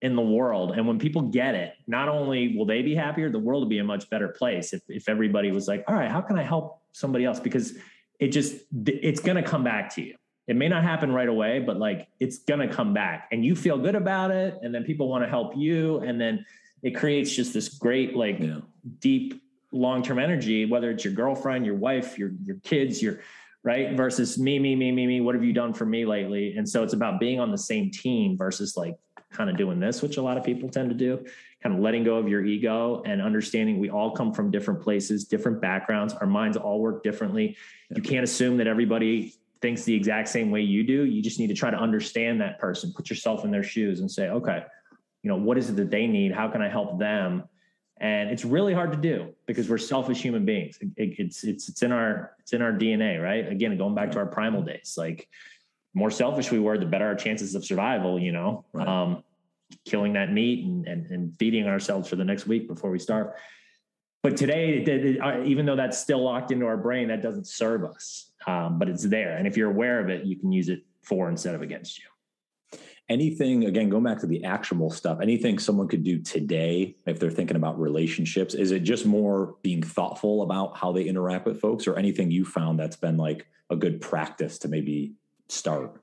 in 0.00 0.16
the 0.16 0.22
world. 0.22 0.72
And 0.72 0.86
when 0.88 0.98
people 0.98 1.20
get 1.22 1.54
it, 1.54 1.74
not 1.86 2.08
only 2.08 2.56
will 2.56 2.64
they 2.64 2.80
be 2.80 2.94
happier, 2.94 3.30
the 3.30 3.38
world 3.38 3.64
will 3.64 3.68
be 3.68 3.78
a 3.78 3.84
much 3.84 4.08
better 4.08 4.28
place 4.28 4.72
if, 4.72 4.80
if 4.88 5.06
everybody 5.06 5.50
was 5.50 5.68
like, 5.68 5.84
all 5.88 5.94
right, 5.94 6.10
how 6.10 6.22
can 6.22 6.38
I 6.38 6.42
help 6.44 6.80
somebody 6.92 7.26
else? 7.26 7.40
Because 7.40 7.74
it 8.18 8.28
just, 8.28 8.56
it's 8.86 9.20
going 9.20 9.36
to 9.36 9.42
come 9.42 9.62
back 9.62 9.94
to 9.96 10.02
you. 10.02 10.16
It 10.48 10.56
may 10.56 10.68
not 10.68 10.82
happen 10.82 11.12
right 11.12 11.28
away, 11.28 11.58
but 11.58 11.76
like 11.76 12.08
it's 12.20 12.38
going 12.38 12.66
to 12.66 12.74
come 12.74 12.94
back 12.94 13.28
and 13.32 13.44
you 13.44 13.54
feel 13.54 13.76
good 13.76 13.96
about 13.96 14.30
it. 14.30 14.54
And 14.62 14.74
then 14.74 14.84
people 14.84 15.08
want 15.08 15.24
to 15.24 15.28
help 15.28 15.54
you. 15.56 15.98
And 15.98 16.18
then, 16.18 16.46
it 16.82 16.92
creates 16.92 17.34
just 17.34 17.52
this 17.52 17.68
great 17.68 18.16
like 18.16 18.38
yeah. 18.38 18.58
deep 18.98 19.42
long-term 19.72 20.18
energy 20.18 20.64
whether 20.64 20.90
it's 20.90 21.04
your 21.04 21.12
girlfriend 21.12 21.66
your 21.66 21.74
wife 21.74 22.18
your 22.18 22.30
your 22.44 22.56
kids 22.62 23.02
your 23.02 23.20
right? 23.66 23.96
Versus 23.96 24.38
me 24.38 24.60
me 24.60 24.76
me 24.76 24.92
me 24.92 25.06
me 25.06 25.20
what 25.20 25.34
have 25.34 25.42
you 25.44 25.52
done 25.52 25.74
for 25.74 25.84
me 25.84 26.06
lately? 26.06 26.54
And 26.56 26.66
so 26.66 26.84
it's 26.84 26.92
about 26.92 27.18
being 27.18 27.40
on 27.40 27.50
the 27.50 27.58
same 27.58 27.90
team 27.90 28.38
versus 28.38 28.76
like 28.76 28.96
kind 29.32 29.50
of 29.50 29.56
doing 29.56 29.80
this 29.80 30.00
which 30.00 30.16
a 30.16 30.22
lot 30.22 30.38
of 30.38 30.44
people 30.44 30.68
tend 30.68 30.88
to 30.88 30.94
do 30.94 31.22
kind 31.62 31.74
of 31.74 31.80
letting 31.80 32.04
go 32.04 32.14
of 32.14 32.28
your 32.28 32.44
ego 32.44 33.02
and 33.04 33.20
understanding 33.20 33.80
we 33.80 33.90
all 33.90 34.12
come 34.12 34.32
from 34.32 34.52
different 34.52 34.80
places 34.80 35.24
different 35.24 35.60
backgrounds. 35.60 36.14
Our 36.14 36.28
minds 36.28 36.56
all 36.56 36.80
work 36.80 37.02
differently. 37.02 37.56
You 37.94 38.00
can't 38.00 38.22
assume 38.22 38.56
that 38.58 38.68
everybody 38.68 39.34
thinks 39.60 39.82
the 39.82 39.94
exact 39.94 40.28
same 40.28 40.52
way 40.52 40.60
you 40.60 40.84
do. 40.84 41.04
You 41.04 41.20
just 41.20 41.40
need 41.40 41.48
to 41.48 41.54
try 41.54 41.70
to 41.70 41.76
understand 41.76 42.40
that 42.42 42.60
person. 42.60 42.92
Put 42.94 43.10
yourself 43.10 43.44
in 43.44 43.50
their 43.50 43.64
shoes 43.64 43.98
and 43.98 44.08
say 44.08 44.28
okay 44.28 44.62
you 45.26 45.32
know 45.32 45.38
what 45.38 45.58
is 45.58 45.68
it 45.68 45.74
that 45.74 45.90
they 45.90 46.06
need? 46.06 46.30
How 46.30 46.46
can 46.46 46.62
i 46.62 46.68
help 46.68 47.00
them? 47.00 47.42
And 47.96 48.30
it's 48.30 48.44
really 48.44 48.72
hard 48.72 48.92
to 48.92 48.96
do 48.96 49.34
because 49.46 49.68
we're 49.68 49.76
selfish 49.76 50.22
human 50.22 50.44
beings. 50.44 50.78
It, 50.80 51.18
it's 51.18 51.42
it's 51.42 51.68
it's 51.68 51.82
in 51.82 51.90
our 51.90 52.36
it's 52.38 52.52
in 52.52 52.62
our 52.62 52.70
dna 52.70 53.20
right? 53.20 53.50
Again 53.50 53.76
going 53.76 53.96
back 53.96 54.12
to 54.12 54.18
our 54.18 54.26
primal 54.26 54.62
days 54.62 54.94
like 54.96 55.28
more 55.94 56.12
selfish 56.12 56.52
we 56.52 56.60
were 56.60 56.78
the 56.78 56.86
better 56.86 57.06
our 57.06 57.16
chances 57.16 57.56
of 57.56 57.64
survival 57.64 58.20
you 58.20 58.30
know? 58.30 58.64
Right. 58.72 58.86
um, 58.86 59.24
killing 59.84 60.12
that 60.12 60.32
meat 60.32 60.64
and, 60.64 60.86
and, 60.86 61.10
and 61.10 61.36
feeding 61.40 61.66
ourselves 61.66 62.08
for 62.08 62.14
the 62.14 62.24
next 62.24 62.46
week 62.46 62.68
before 62.68 62.92
we 62.92 63.00
starve. 63.00 63.32
But 64.22 64.36
today 64.36 65.18
uh, 65.18 65.42
even 65.42 65.66
though 65.66 65.74
that's 65.74 65.98
still 65.98 66.22
locked 66.22 66.52
into 66.52 66.66
our 66.66 66.76
brain 66.76 67.08
that 67.08 67.20
doesn't 67.20 67.48
serve 67.48 67.82
us. 67.84 68.30
Um, 68.46 68.78
but 68.78 68.88
it's 68.88 69.02
there. 69.02 69.38
And 69.38 69.48
if 69.48 69.56
you're 69.56 69.70
aware 69.70 69.98
of 69.98 70.08
it 70.08 70.24
you 70.24 70.36
can 70.36 70.52
use 70.52 70.68
it 70.68 70.84
for 71.02 71.28
instead 71.28 71.56
of 71.56 71.62
against 71.62 71.98
you 71.98 72.04
anything 73.08 73.64
again 73.64 73.88
going 73.88 74.02
back 74.02 74.18
to 74.18 74.26
the 74.26 74.42
actionable 74.44 74.90
stuff 74.90 75.18
anything 75.20 75.58
someone 75.58 75.86
could 75.86 76.02
do 76.02 76.18
today 76.18 76.96
if 77.06 77.20
they're 77.20 77.30
thinking 77.30 77.56
about 77.56 77.78
relationships 77.80 78.54
is 78.54 78.72
it 78.72 78.80
just 78.80 79.06
more 79.06 79.54
being 79.62 79.82
thoughtful 79.82 80.42
about 80.42 80.76
how 80.76 80.90
they 80.90 81.04
interact 81.04 81.46
with 81.46 81.60
folks 81.60 81.86
or 81.86 81.96
anything 81.96 82.30
you 82.30 82.44
found 82.44 82.78
that's 82.78 82.96
been 82.96 83.16
like 83.16 83.46
a 83.70 83.76
good 83.76 84.00
practice 84.00 84.58
to 84.58 84.68
maybe 84.68 85.14
start? 85.48 86.00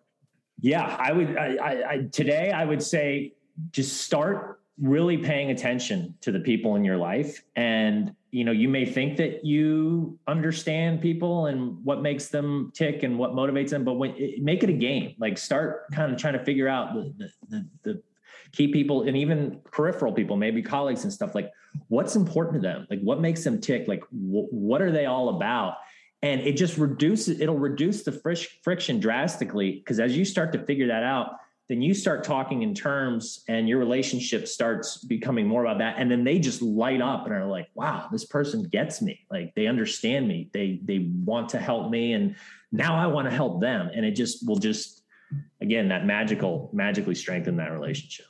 Yeah 0.60 0.96
i 1.00 1.12
would 1.12 1.38
I, 1.38 1.56
I, 1.56 1.92
I 1.92 2.08
today 2.12 2.52
i 2.52 2.64
would 2.64 2.82
say 2.82 3.34
just 3.72 4.02
start 4.02 4.62
really 4.80 5.18
paying 5.18 5.52
attention 5.52 6.16
to 6.22 6.32
the 6.32 6.40
people 6.40 6.76
in 6.76 6.84
your 6.84 6.98
life 6.98 7.44
and 7.56 8.16
you 8.34 8.44
know 8.44 8.52
you 8.52 8.68
may 8.68 8.84
think 8.84 9.16
that 9.18 9.46
you 9.46 10.18
understand 10.28 11.00
people 11.00 11.46
and 11.46 11.78
what 11.86 12.02
makes 12.02 12.30
them 12.30 12.72
tick 12.74 13.04
and 13.04 13.20
what 13.20 13.34
motivates 13.34 13.70
them 13.70 13.86
but 13.86 13.94
when 13.94 14.16
make 14.40 14.64
it 14.64 14.72
a 14.72 14.74
game. 14.74 15.14
Like 15.20 15.38
start 15.38 15.86
kind 15.92 16.12
of 16.12 16.18
trying 16.18 16.34
to 16.34 16.44
figure 16.44 16.68
out 16.68 16.96
the, 16.96 17.30
the, 17.48 17.68
the, 17.84 18.04
key 18.52 18.68
people 18.68 19.02
and 19.08 19.18
even 19.18 19.60
peripheral 19.72 20.14
people 20.14 20.38
maybe 20.38 20.62
colleagues 20.62 21.04
and 21.04 21.12
stuff. 21.12 21.34
Like 21.34 21.52
what's 21.88 22.16
important 22.16 22.56
to 22.56 22.62
them? 22.62 22.86
Like 22.90 23.02
what 23.02 23.20
makes 23.20 23.44
them 23.44 23.60
tick? 23.60 23.88
Like 23.88 24.04
wh- 24.06 24.52
what 24.52 24.82
are 24.82 24.92
they 24.92 25.06
all 25.06 25.30
about? 25.30 25.78
And 26.22 26.42
it 26.42 26.56
just 26.58 26.78
reduces 26.78 27.40
it'll 27.40 27.58
reduce 27.58 28.04
the 28.04 28.12
frish, 28.12 28.60
friction 28.64 29.00
drastically 29.00 29.74
because 29.74 30.00
as 30.00 30.18
you 30.18 30.26
start 30.26 30.52
to 30.54 30.66
figure 30.66 30.88
that 30.88 31.04
out 31.04 31.36
then 31.70 31.82
you 31.82 31.94
start 31.94 32.24
talking 32.24 32.62
in 32.62 32.74
terms 32.74 33.44
and 33.48 33.70
your 33.70 33.80
relationship 33.80 34.48
starts 34.48 34.98
becoming 34.98 35.48
more 35.48 35.64
about 35.64 35.80
that. 35.80 35.96
And 35.98 36.12
then 36.12 36.24
they 36.24 36.38
just 36.40 36.62
light 36.62 37.02
up 37.02 37.26
and 37.26 37.34
are 37.34 37.46
like 37.46 37.70
wow 37.74 38.08
this 38.12 38.26
person 38.26 38.64
gets 38.64 39.02
me. 39.02 39.26
Like 39.32 39.54
they 39.56 39.68
understand 39.68 40.28
me. 40.28 40.50
They 40.54 40.82
they 40.84 41.12
want 41.24 41.50
to 41.50 41.60
help 41.60 41.90
me. 41.90 42.14
And 42.14 42.36
now 42.72 42.96
i 42.96 43.08
want 43.08 43.30
to 43.30 43.36
help 43.36 43.62
them. 43.62 43.90
And 43.94 44.06
it 44.06 44.12
just 44.12 44.48
will 44.48 44.58
just 44.58 45.04
again 45.62 45.90
that 45.90 46.06
magical 46.06 46.70
magically 46.74 47.16
strengthen 47.16 47.58
that 47.58 47.72
relationship 47.72 48.26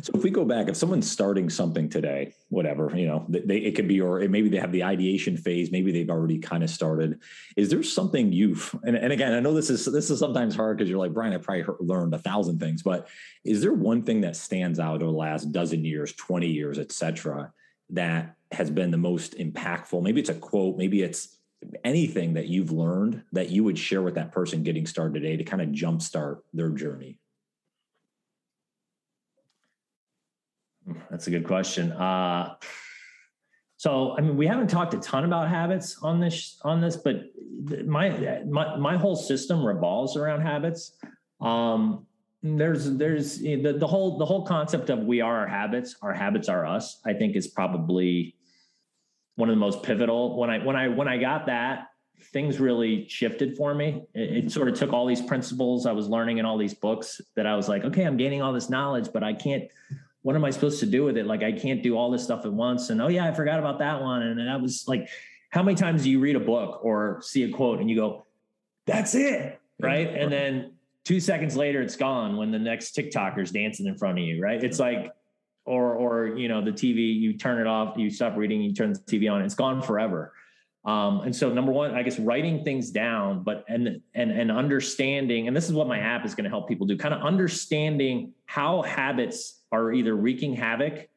so 0.00 0.12
if 0.14 0.22
we 0.22 0.30
go 0.30 0.44
back, 0.44 0.68
if 0.68 0.76
someone's 0.76 1.10
starting 1.10 1.50
something 1.50 1.88
today, 1.88 2.34
whatever, 2.48 2.92
you 2.94 3.06
know, 3.06 3.24
they, 3.28 3.58
it 3.58 3.74
could 3.74 3.88
be, 3.88 4.00
or 4.00 4.20
maybe 4.28 4.48
they 4.48 4.58
have 4.58 4.72
the 4.72 4.84
ideation 4.84 5.36
phase, 5.36 5.70
maybe 5.70 5.92
they've 5.92 6.10
already 6.10 6.38
kind 6.38 6.62
of 6.62 6.70
started. 6.70 7.20
Is 7.56 7.68
there 7.70 7.82
something 7.82 8.32
you've, 8.32 8.74
and, 8.84 8.96
and 8.96 9.12
again, 9.12 9.32
I 9.32 9.40
know 9.40 9.54
this 9.54 9.70
is, 9.70 9.84
this 9.84 10.10
is 10.10 10.18
sometimes 10.18 10.54
hard 10.54 10.76
because 10.76 10.88
you're 10.88 10.98
like, 10.98 11.12
Brian, 11.12 11.32
I 11.32 11.38
probably 11.38 11.62
heard, 11.62 11.76
learned 11.80 12.14
a 12.14 12.18
thousand 12.18 12.58
things, 12.58 12.82
but 12.82 13.08
is 13.44 13.60
there 13.60 13.72
one 13.72 14.02
thing 14.02 14.20
that 14.22 14.36
stands 14.36 14.78
out 14.78 15.02
over 15.02 15.10
the 15.10 15.18
last 15.18 15.52
dozen 15.52 15.84
years, 15.84 16.12
20 16.14 16.46
years, 16.46 16.78
et 16.78 16.92
cetera, 16.92 17.52
that 17.90 18.36
has 18.52 18.70
been 18.70 18.90
the 18.90 18.96
most 18.96 19.38
impactful? 19.38 20.02
Maybe 20.02 20.20
it's 20.20 20.30
a 20.30 20.34
quote, 20.34 20.76
maybe 20.76 21.02
it's 21.02 21.38
anything 21.84 22.34
that 22.34 22.48
you've 22.48 22.72
learned 22.72 23.22
that 23.32 23.50
you 23.50 23.64
would 23.64 23.78
share 23.78 24.02
with 24.02 24.14
that 24.14 24.32
person 24.32 24.62
getting 24.62 24.86
started 24.86 25.14
today 25.14 25.36
to 25.36 25.44
kind 25.44 25.62
of 25.62 25.68
jumpstart 25.68 26.40
their 26.52 26.70
journey. 26.70 27.18
That's 31.10 31.26
a 31.26 31.30
good 31.30 31.46
question. 31.46 31.92
Uh, 31.92 32.54
so, 33.76 34.16
I 34.16 34.20
mean, 34.20 34.36
we 34.36 34.46
haven't 34.46 34.68
talked 34.68 34.94
a 34.94 34.98
ton 34.98 35.24
about 35.24 35.48
habits 35.48 35.98
on 36.02 36.20
this 36.20 36.60
on 36.62 36.80
this, 36.80 36.96
but 36.96 37.24
my 37.84 38.42
my 38.48 38.76
my 38.76 38.96
whole 38.96 39.16
system 39.16 39.64
revolves 39.64 40.16
around 40.16 40.42
habits. 40.42 40.96
Um, 41.40 42.06
there's 42.42 42.92
there's 42.92 43.38
the, 43.38 43.76
the 43.78 43.86
whole 43.86 44.18
the 44.18 44.24
whole 44.24 44.46
concept 44.46 44.90
of 44.90 45.00
we 45.00 45.20
are 45.20 45.38
our 45.38 45.48
habits, 45.48 45.96
our 46.02 46.12
habits 46.12 46.48
are 46.48 46.64
us. 46.64 47.00
I 47.04 47.12
think 47.12 47.34
is 47.34 47.48
probably 47.48 48.36
one 49.36 49.48
of 49.48 49.54
the 49.56 49.60
most 49.60 49.82
pivotal. 49.82 50.38
When 50.38 50.50
I 50.50 50.64
when 50.64 50.76
I 50.76 50.88
when 50.88 51.08
I 51.08 51.18
got 51.18 51.46
that, 51.46 51.88
things 52.32 52.60
really 52.60 53.08
shifted 53.08 53.56
for 53.56 53.74
me. 53.74 54.04
It, 54.14 54.44
it, 54.44 54.52
sort 54.52 54.68
of 54.68 54.74
took 54.74 54.92
all 54.92 55.06
these 55.06 55.20
principles 55.20 55.86
I 55.86 55.92
was 55.92 56.08
learning 56.08 56.38
in 56.38 56.44
all 56.44 56.58
these 56.58 56.74
books 56.74 57.20
that 57.36 57.46
I 57.46 57.56
was 57.56 57.68
like, 57.68 57.84
okay, 57.84 58.04
I'm 58.04 58.16
gaining 58.16 58.42
all 58.42 58.52
this 58.52 58.70
knowledge, 58.70 59.08
but 59.12 59.22
I 59.22 59.32
can't 59.32 59.64
what 60.22 60.36
am 60.36 60.44
I 60.44 60.50
supposed 60.50 60.80
to 60.80 60.86
do 60.86 61.04
with 61.04 61.16
it? 61.16 61.26
Like, 61.26 61.42
I 61.42 61.52
can't 61.52 61.82
do 61.82 61.96
all 61.96 62.10
this 62.10 62.24
stuff 62.24 62.44
at 62.44 62.52
once. 62.52 62.90
And 62.90 63.02
oh, 63.02 63.08
yeah, 63.08 63.26
I 63.26 63.34
forgot 63.34 63.58
about 63.58 63.78
that 63.80 64.00
one. 64.00 64.22
And 64.22 64.38
that 64.38 64.60
was 64.60 64.86
like, 64.86 65.08
how 65.50 65.62
many 65.62 65.74
times 65.76 66.04
do 66.04 66.10
you 66.10 66.20
read 66.20 66.36
a 66.36 66.40
book 66.40 66.84
or 66.84 67.20
see 67.22 67.42
a 67.42 67.50
quote 67.50 67.80
and 67.80 67.90
you 67.90 67.96
go, 67.96 68.24
that's 68.86 69.14
it? 69.14 69.60
Right. 69.80 70.08
And 70.08 70.32
then 70.32 70.72
two 71.04 71.18
seconds 71.18 71.56
later, 71.56 71.82
it's 71.82 71.96
gone 71.96 72.36
when 72.36 72.52
the 72.52 72.58
next 72.58 72.96
TikToker's 72.96 73.50
dancing 73.50 73.86
in 73.86 73.96
front 73.98 74.18
of 74.18 74.24
you. 74.24 74.40
Right. 74.40 74.62
It's 74.62 74.78
like, 74.78 75.12
or, 75.64 75.94
or, 75.94 76.36
you 76.36 76.48
know, 76.48 76.64
the 76.64 76.72
TV, 76.72 77.14
you 77.14 77.36
turn 77.36 77.60
it 77.60 77.66
off, 77.66 77.96
you 77.96 78.10
stop 78.10 78.36
reading, 78.36 78.62
you 78.62 78.72
turn 78.72 78.92
the 78.92 78.98
TV 79.00 79.30
on, 79.30 79.42
it's 79.42 79.54
gone 79.54 79.82
forever. 79.82 80.32
Um, 80.84 81.20
and 81.20 81.34
so 81.34 81.52
number 81.52 81.70
one, 81.70 81.94
I 81.94 82.02
guess 82.02 82.18
writing 82.18 82.64
things 82.64 82.90
down, 82.90 83.44
but 83.44 83.64
and 83.68 84.00
and 84.14 84.32
and 84.32 84.50
understanding, 84.50 85.46
and 85.46 85.56
this 85.56 85.66
is 85.66 85.72
what 85.72 85.86
my 85.86 85.98
app 85.98 86.26
is 86.26 86.34
going 86.34 86.44
to 86.44 86.50
help 86.50 86.68
people 86.68 86.86
do, 86.86 86.96
kind 86.96 87.14
of 87.14 87.22
understanding 87.22 88.32
how 88.46 88.82
habits 88.82 89.60
are 89.70 89.92
either 89.92 90.16
wreaking 90.16 90.54
havoc 90.54 91.08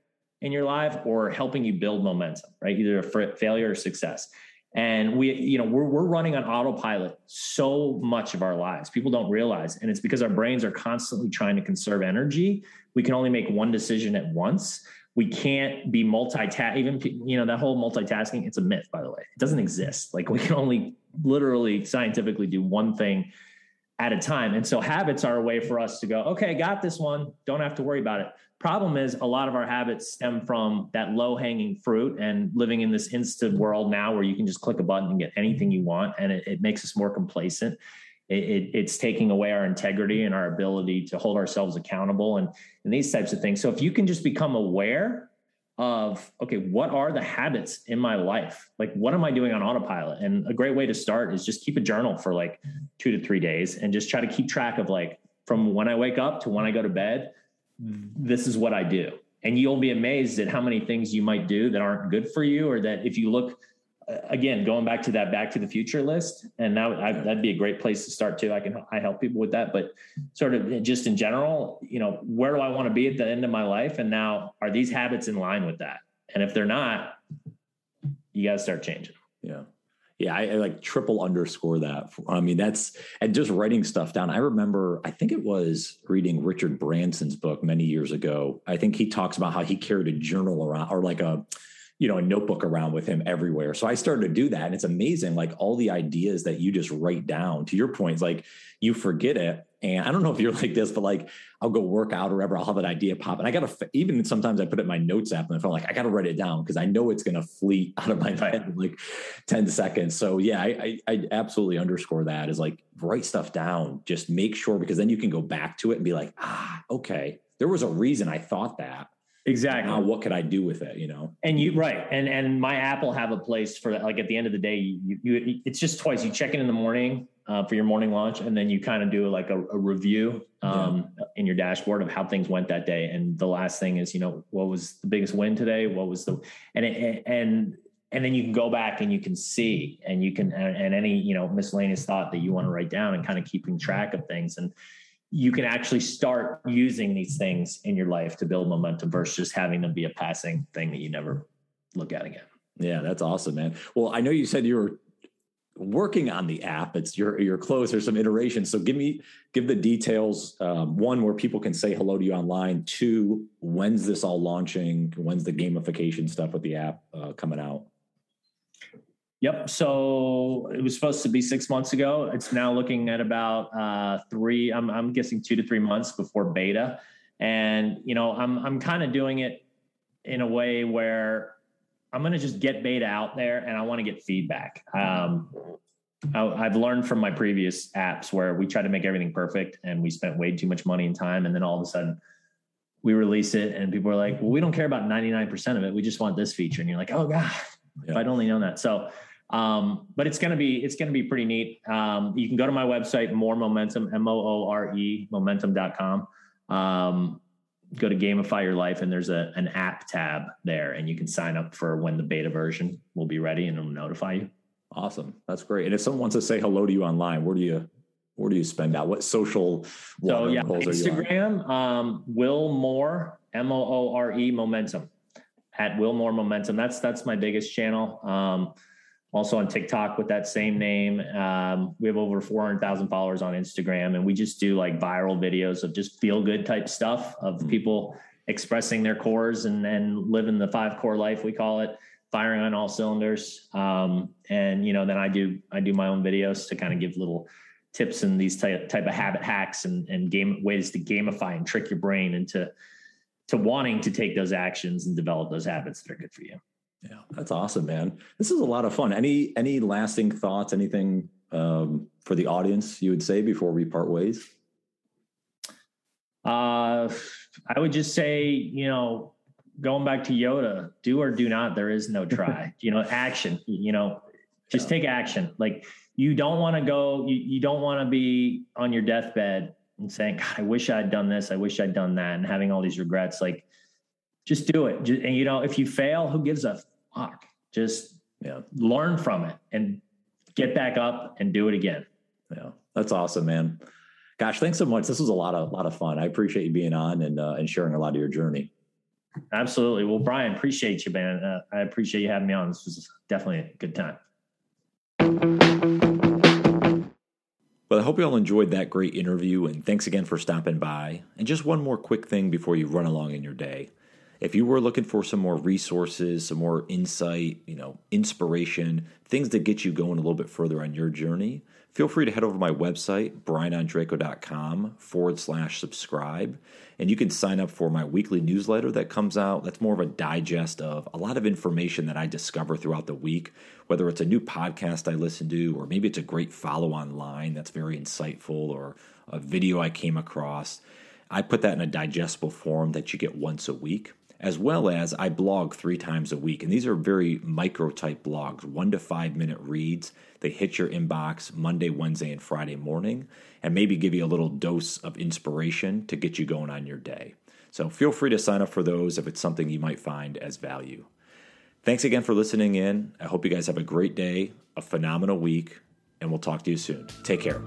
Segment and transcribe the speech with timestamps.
[0.42, 2.78] in your life or helping you build momentum, right?
[2.78, 4.28] Either a failure or success.
[4.76, 8.90] And we, you know, we're, we're running on autopilot so much of our lives.
[8.90, 9.78] People don't realize.
[9.78, 12.66] And it's because our brains are constantly trying to conserve energy.
[12.94, 14.86] We can only make one decision at once.
[15.16, 16.76] We can't be multitask.
[16.76, 19.22] Even, you know, that whole multitasking, it's a myth, by the way.
[19.22, 20.14] It doesn't exist.
[20.14, 23.32] Like we can only literally scientifically do one thing
[23.98, 24.54] at a time.
[24.54, 27.32] And so habits are a way for us to go, okay, got this one.
[27.46, 28.28] Don't have to worry about it.
[28.60, 32.82] Problem is, a lot of our habits stem from that low hanging fruit and living
[32.82, 35.72] in this instant world now where you can just click a button and get anything
[35.72, 36.16] you want.
[36.20, 37.78] And it, it makes us more complacent.
[38.28, 42.50] It, it, it's taking away our integrity and our ability to hold ourselves accountable and,
[42.84, 43.62] and these types of things.
[43.62, 45.30] So if you can just become aware
[45.78, 48.70] of okay what are the habits in my life?
[48.80, 50.22] Like what am i doing on autopilot?
[50.22, 52.62] And a great way to start is just keep a journal for like
[52.98, 55.96] two to three days and just try to keep track of like from when i
[55.96, 57.32] wake up to when i go to bed
[57.82, 58.10] mm.
[58.16, 59.12] this is what i do.
[59.44, 62.44] And you'll be amazed at how many things you might do that aren't good for
[62.44, 63.60] you or that if you look
[64.08, 67.52] again, going back to that Back to the Future list, and now I, that'd be
[67.52, 68.54] a great place to start too.
[68.54, 69.94] I can I help people with that, but
[70.34, 73.28] sort of just in general, you know, where do I want to be at the
[73.28, 76.00] end of my life, and now are these habits in line with that?
[76.34, 77.16] And if they're not,
[78.34, 79.16] you got to start changing.
[79.42, 79.62] Yeah.
[80.18, 82.14] Yeah, I, I, like triple underscore that.
[82.30, 84.30] I mean, that's and just writing stuff down.
[84.30, 88.62] I remember, I think it was reading Richard Branson's book many years ago.
[88.66, 91.46] I think he talks about how he carried a journal around or like a
[91.98, 93.74] you know, a notebook around with him everywhere.
[93.74, 94.64] So I started to do that.
[94.64, 97.66] And it's amazing, like all the ideas that you just write down.
[97.66, 98.44] To your point, like
[98.82, 99.66] you forget it.
[99.82, 101.30] And I don't know if you're like this, but like
[101.62, 102.58] I'll go work out or whatever.
[102.58, 103.40] I'll have an idea pop.
[103.40, 105.62] And I got to, even sometimes I put it in my notes app and I
[105.62, 107.94] feel like I got to write it down because I know it's going to fleet
[107.98, 109.00] out of my head in like
[109.48, 110.18] 10 seconds.
[110.18, 114.02] So yeah, I, I, I absolutely underscore that is like write stuff down.
[114.04, 116.84] Just make sure because then you can go back to it and be like, ah,
[116.90, 119.08] okay, there was a reason I thought that
[119.48, 119.92] Exactly.
[119.92, 120.98] Now, what could I do with it?
[120.98, 121.36] You know.
[121.44, 124.04] And you right, and and my app will have a place for that.
[124.04, 126.26] Like at the end of the day, you, you it's just twice.
[126.26, 129.04] You check in in the morning uh, for your morning launch, and then you kind
[129.04, 131.26] of do like a, a review um, yeah.
[131.36, 133.06] in your dashboard of how things went that day.
[133.06, 135.86] And the last thing is, you know, what was the biggest win today?
[135.86, 136.42] What was the
[136.74, 137.78] and it, and
[138.12, 140.96] and then you can go back and you can see and you can and, and
[140.96, 143.78] any you know miscellaneous thought that you want to write down and kind of keeping
[143.78, 144.72] track of things and
[145.36, 149.52] you can actually start using these things in your life to build momentum versus just
[149.52, 151.46] having them be a passing thing that you never
[151.94, 152.46] look at again.
[152.78, 153.76] Yeah, that's awesome, man.
[153.96, 155.00] Well, I know you said you were
[155.76, 156.96] working on the app.
[156.96, 157.92] It's your your close.
[157.92, 158.72] There's some iterations.
[158.72, 159.20] So give me
[159.52, 160.56] give the details.
[160.62, 162.86] Um, one, where people can say hello to you online.
[162.86, 165.14] Two, when's this all launching?
[165.18, 167.88] When's the gamification stuff with the app uh, coming out?
[169.46, 169.70] Yep.
[169.70, 172.32] So it was supposed to be six months ago.
[172.34, 174.74] It's now looking at about uh, three.
[174.74, 177.00] I'm, I'm guessing two to three months before beta,
[177.40, 179.64] and you know I'm I'm kind of doing it
[180.24, 181.54] in a way where
[182.12, 184.84] I'm going to just get beta out there, and I want to get feedback.
[184.96, 185.52] Um,
[186.34, 190.02] I, have learned from my previous apps where we try to make everything perfect, and
[190.02, 192.20] we spent way too much money and time, and then all of a sudden
[193.04, 195.94] we release it, and people are like, "Well, we don't care about 99% of it.
[195.94, 197.52] We just want this feature," and you're like, "Oh God."
[198.04, 198.12] Yeah.
[198.12, 198.78] If I'd only known that.
[198.78, 199.10] So
[199.50, 201.82] um, but it's gonna be it's gonna be pretty neat.
[201.88, 206.28] Um, you can go to my website, Moore momentum, M-O-O-R-E, momentum.com.
[206.70, 207.42] Um,
[207.94, 211.28] go to gamify your life and there's a an app tab there and you can
[211.28, 214.50] sign up for when the beta version will be ready and it'll notify you.
[214.92, 215.36] Awesome.
[215.48, 215.86] That's great.
[215.86, 217.90] And if someone wants to say hello to you online, where do you
[218.36, 219.08] where do you spend out?
[219.08, 219.86] What social
[220.22, 225.10] so yeah, Instagram, um, Will Moore, M-O-O-R-E momentum
[225.78, 226.76] at Will Moore Momentum.
[226.76, 228.20] That's that's my biggest channel.
[228.24, 228.74] Um,
[229.36, 231.20] also on TikTok with that same name.
[231.20, 235.84] Um, we have over 400,000 followers on Instagram, and we just do like viral videos
[235.84, 237.68] of just feel good type stuff of mm-hmm.
[237.68, 238.18] people
[238.48, 241.98] expressing their cores and, and living the five core life, we call it
[242.32, 243.68] firing on all cylinders.
[243.74, 247.02] Um, and, you know, then I do, I do my own videos to kind of
[247.02, 247.50] give little
[247.94, 251.68] tips and these type, type of habit hacks and, and game ways to gamify and
[251.68, 252.72] trick your brain into,
[253.50, 256.58] to wanting to take those actions and develop those habits that are good for you.
[257.10, 258.18] Yeah, that's awesome, man.
[258.38, 259.14] This is a lot of fun.
[259.14, 260.74] Any any lasting thoughts?
[260.74, 264.48] Anything um, for the audience you would say before we part ways?
[266.44, 267.10] Uh,
[267.68, 269.34] I would just say, you know,
[269.82, 271.76] going back to Yoda, do or do not.
[271.76, 272.74] There is no try.
[272.80, 273.60] you know, action.
[273.66, 274.22] You know,
[274.72, 274.98] just yeah.
[274.98, 275.54] take action.
[275.58, 275.86] Like
[276.16, 277.26] you don't want to go.
[277.28, 281.12] You, you don't want to be on your deathbed and saying, "God, I wish I'd
[281.12, 281.52] done this.
[281.52, 283.42] I wish I'd done that," and having all these regrets.
[283.42, 283.66] Like,
[284.46, 285.04] just do it.
[285.04, 286.82] Just, and you know, if you fail, who gives a
[287.16, 287.46] fuck.
[287.74, 290.02] Just yeah, learn from it and
[290.56, 292.06] get back up and do it again.
[292.56, 293.80] Yeah, that's awesome, man.
[294.38, 295.08] Gosh, thanks so much.
[295.08, 296.20] This was a lot of lot of fun.
[296.20, 298.72] I appreciate you being on and uh, and sharing a lot of your journey.
[299.52, 300.06] Absolutely.
[300.06, 301.44] Well, Brian, appreciate you, man.
[301.44, 302.70] Uh, I appreciate you having me on.
[302.70, 304.18] This was definitely a good time.
[307.90, 311.24] Well, I hope you all enjoyed that great interview, and thanks again for stopping by.
[311.38, 313.90] And just one more quick thing before you run along in your day.
[314.40, 319.50] If you were looking for some more resources, some more insight, you know, inspiration, things
[319.50, 321.62] that get you going a little bit further on your journey,
[321.94, 326.60] feel free to head over to my website, brianondraco.com forward slash subscribe.
[327.00, 329.64] And you can sign up for my weekly newsletter that comes out.
[329.64, 333.14] That's more of a digest of a lot of information that I discover throughout the
[333.14, 333.54] week,
[333.88, 337.54] whether it's a new podcast I listen to, or maybe it's a great follow online
[337.54, 338.96] that's very insightful, or
[339.30, 340.82] a video I came across.
[341.32, 344.90] I put that in a digestible form that you get once a week as well
[344.90, 346.64] as I blog three times a week.
[346.64, 350.12] And these are very micro type blogs, one to five minute reads.
[350.40, 353.28] They hit your inbox Monday, Wednesday, and Friday morning,
[353.64, 356.98] and maybe give you a little dose of inspiration to get you going on your
[356.98, 357.36] day.
[357.72, 360.58] So feel free to sign up for those if it's something you might find as
[360.58, 361.06] value.
[361.84, 363.14] Thanks again for listening in.
[363.20, 365.80] I hope you guys have a great day, a phenomenal week,
[366.22, 367.08] and we'll talk to you soon.
[367.24, 367.62] Take care.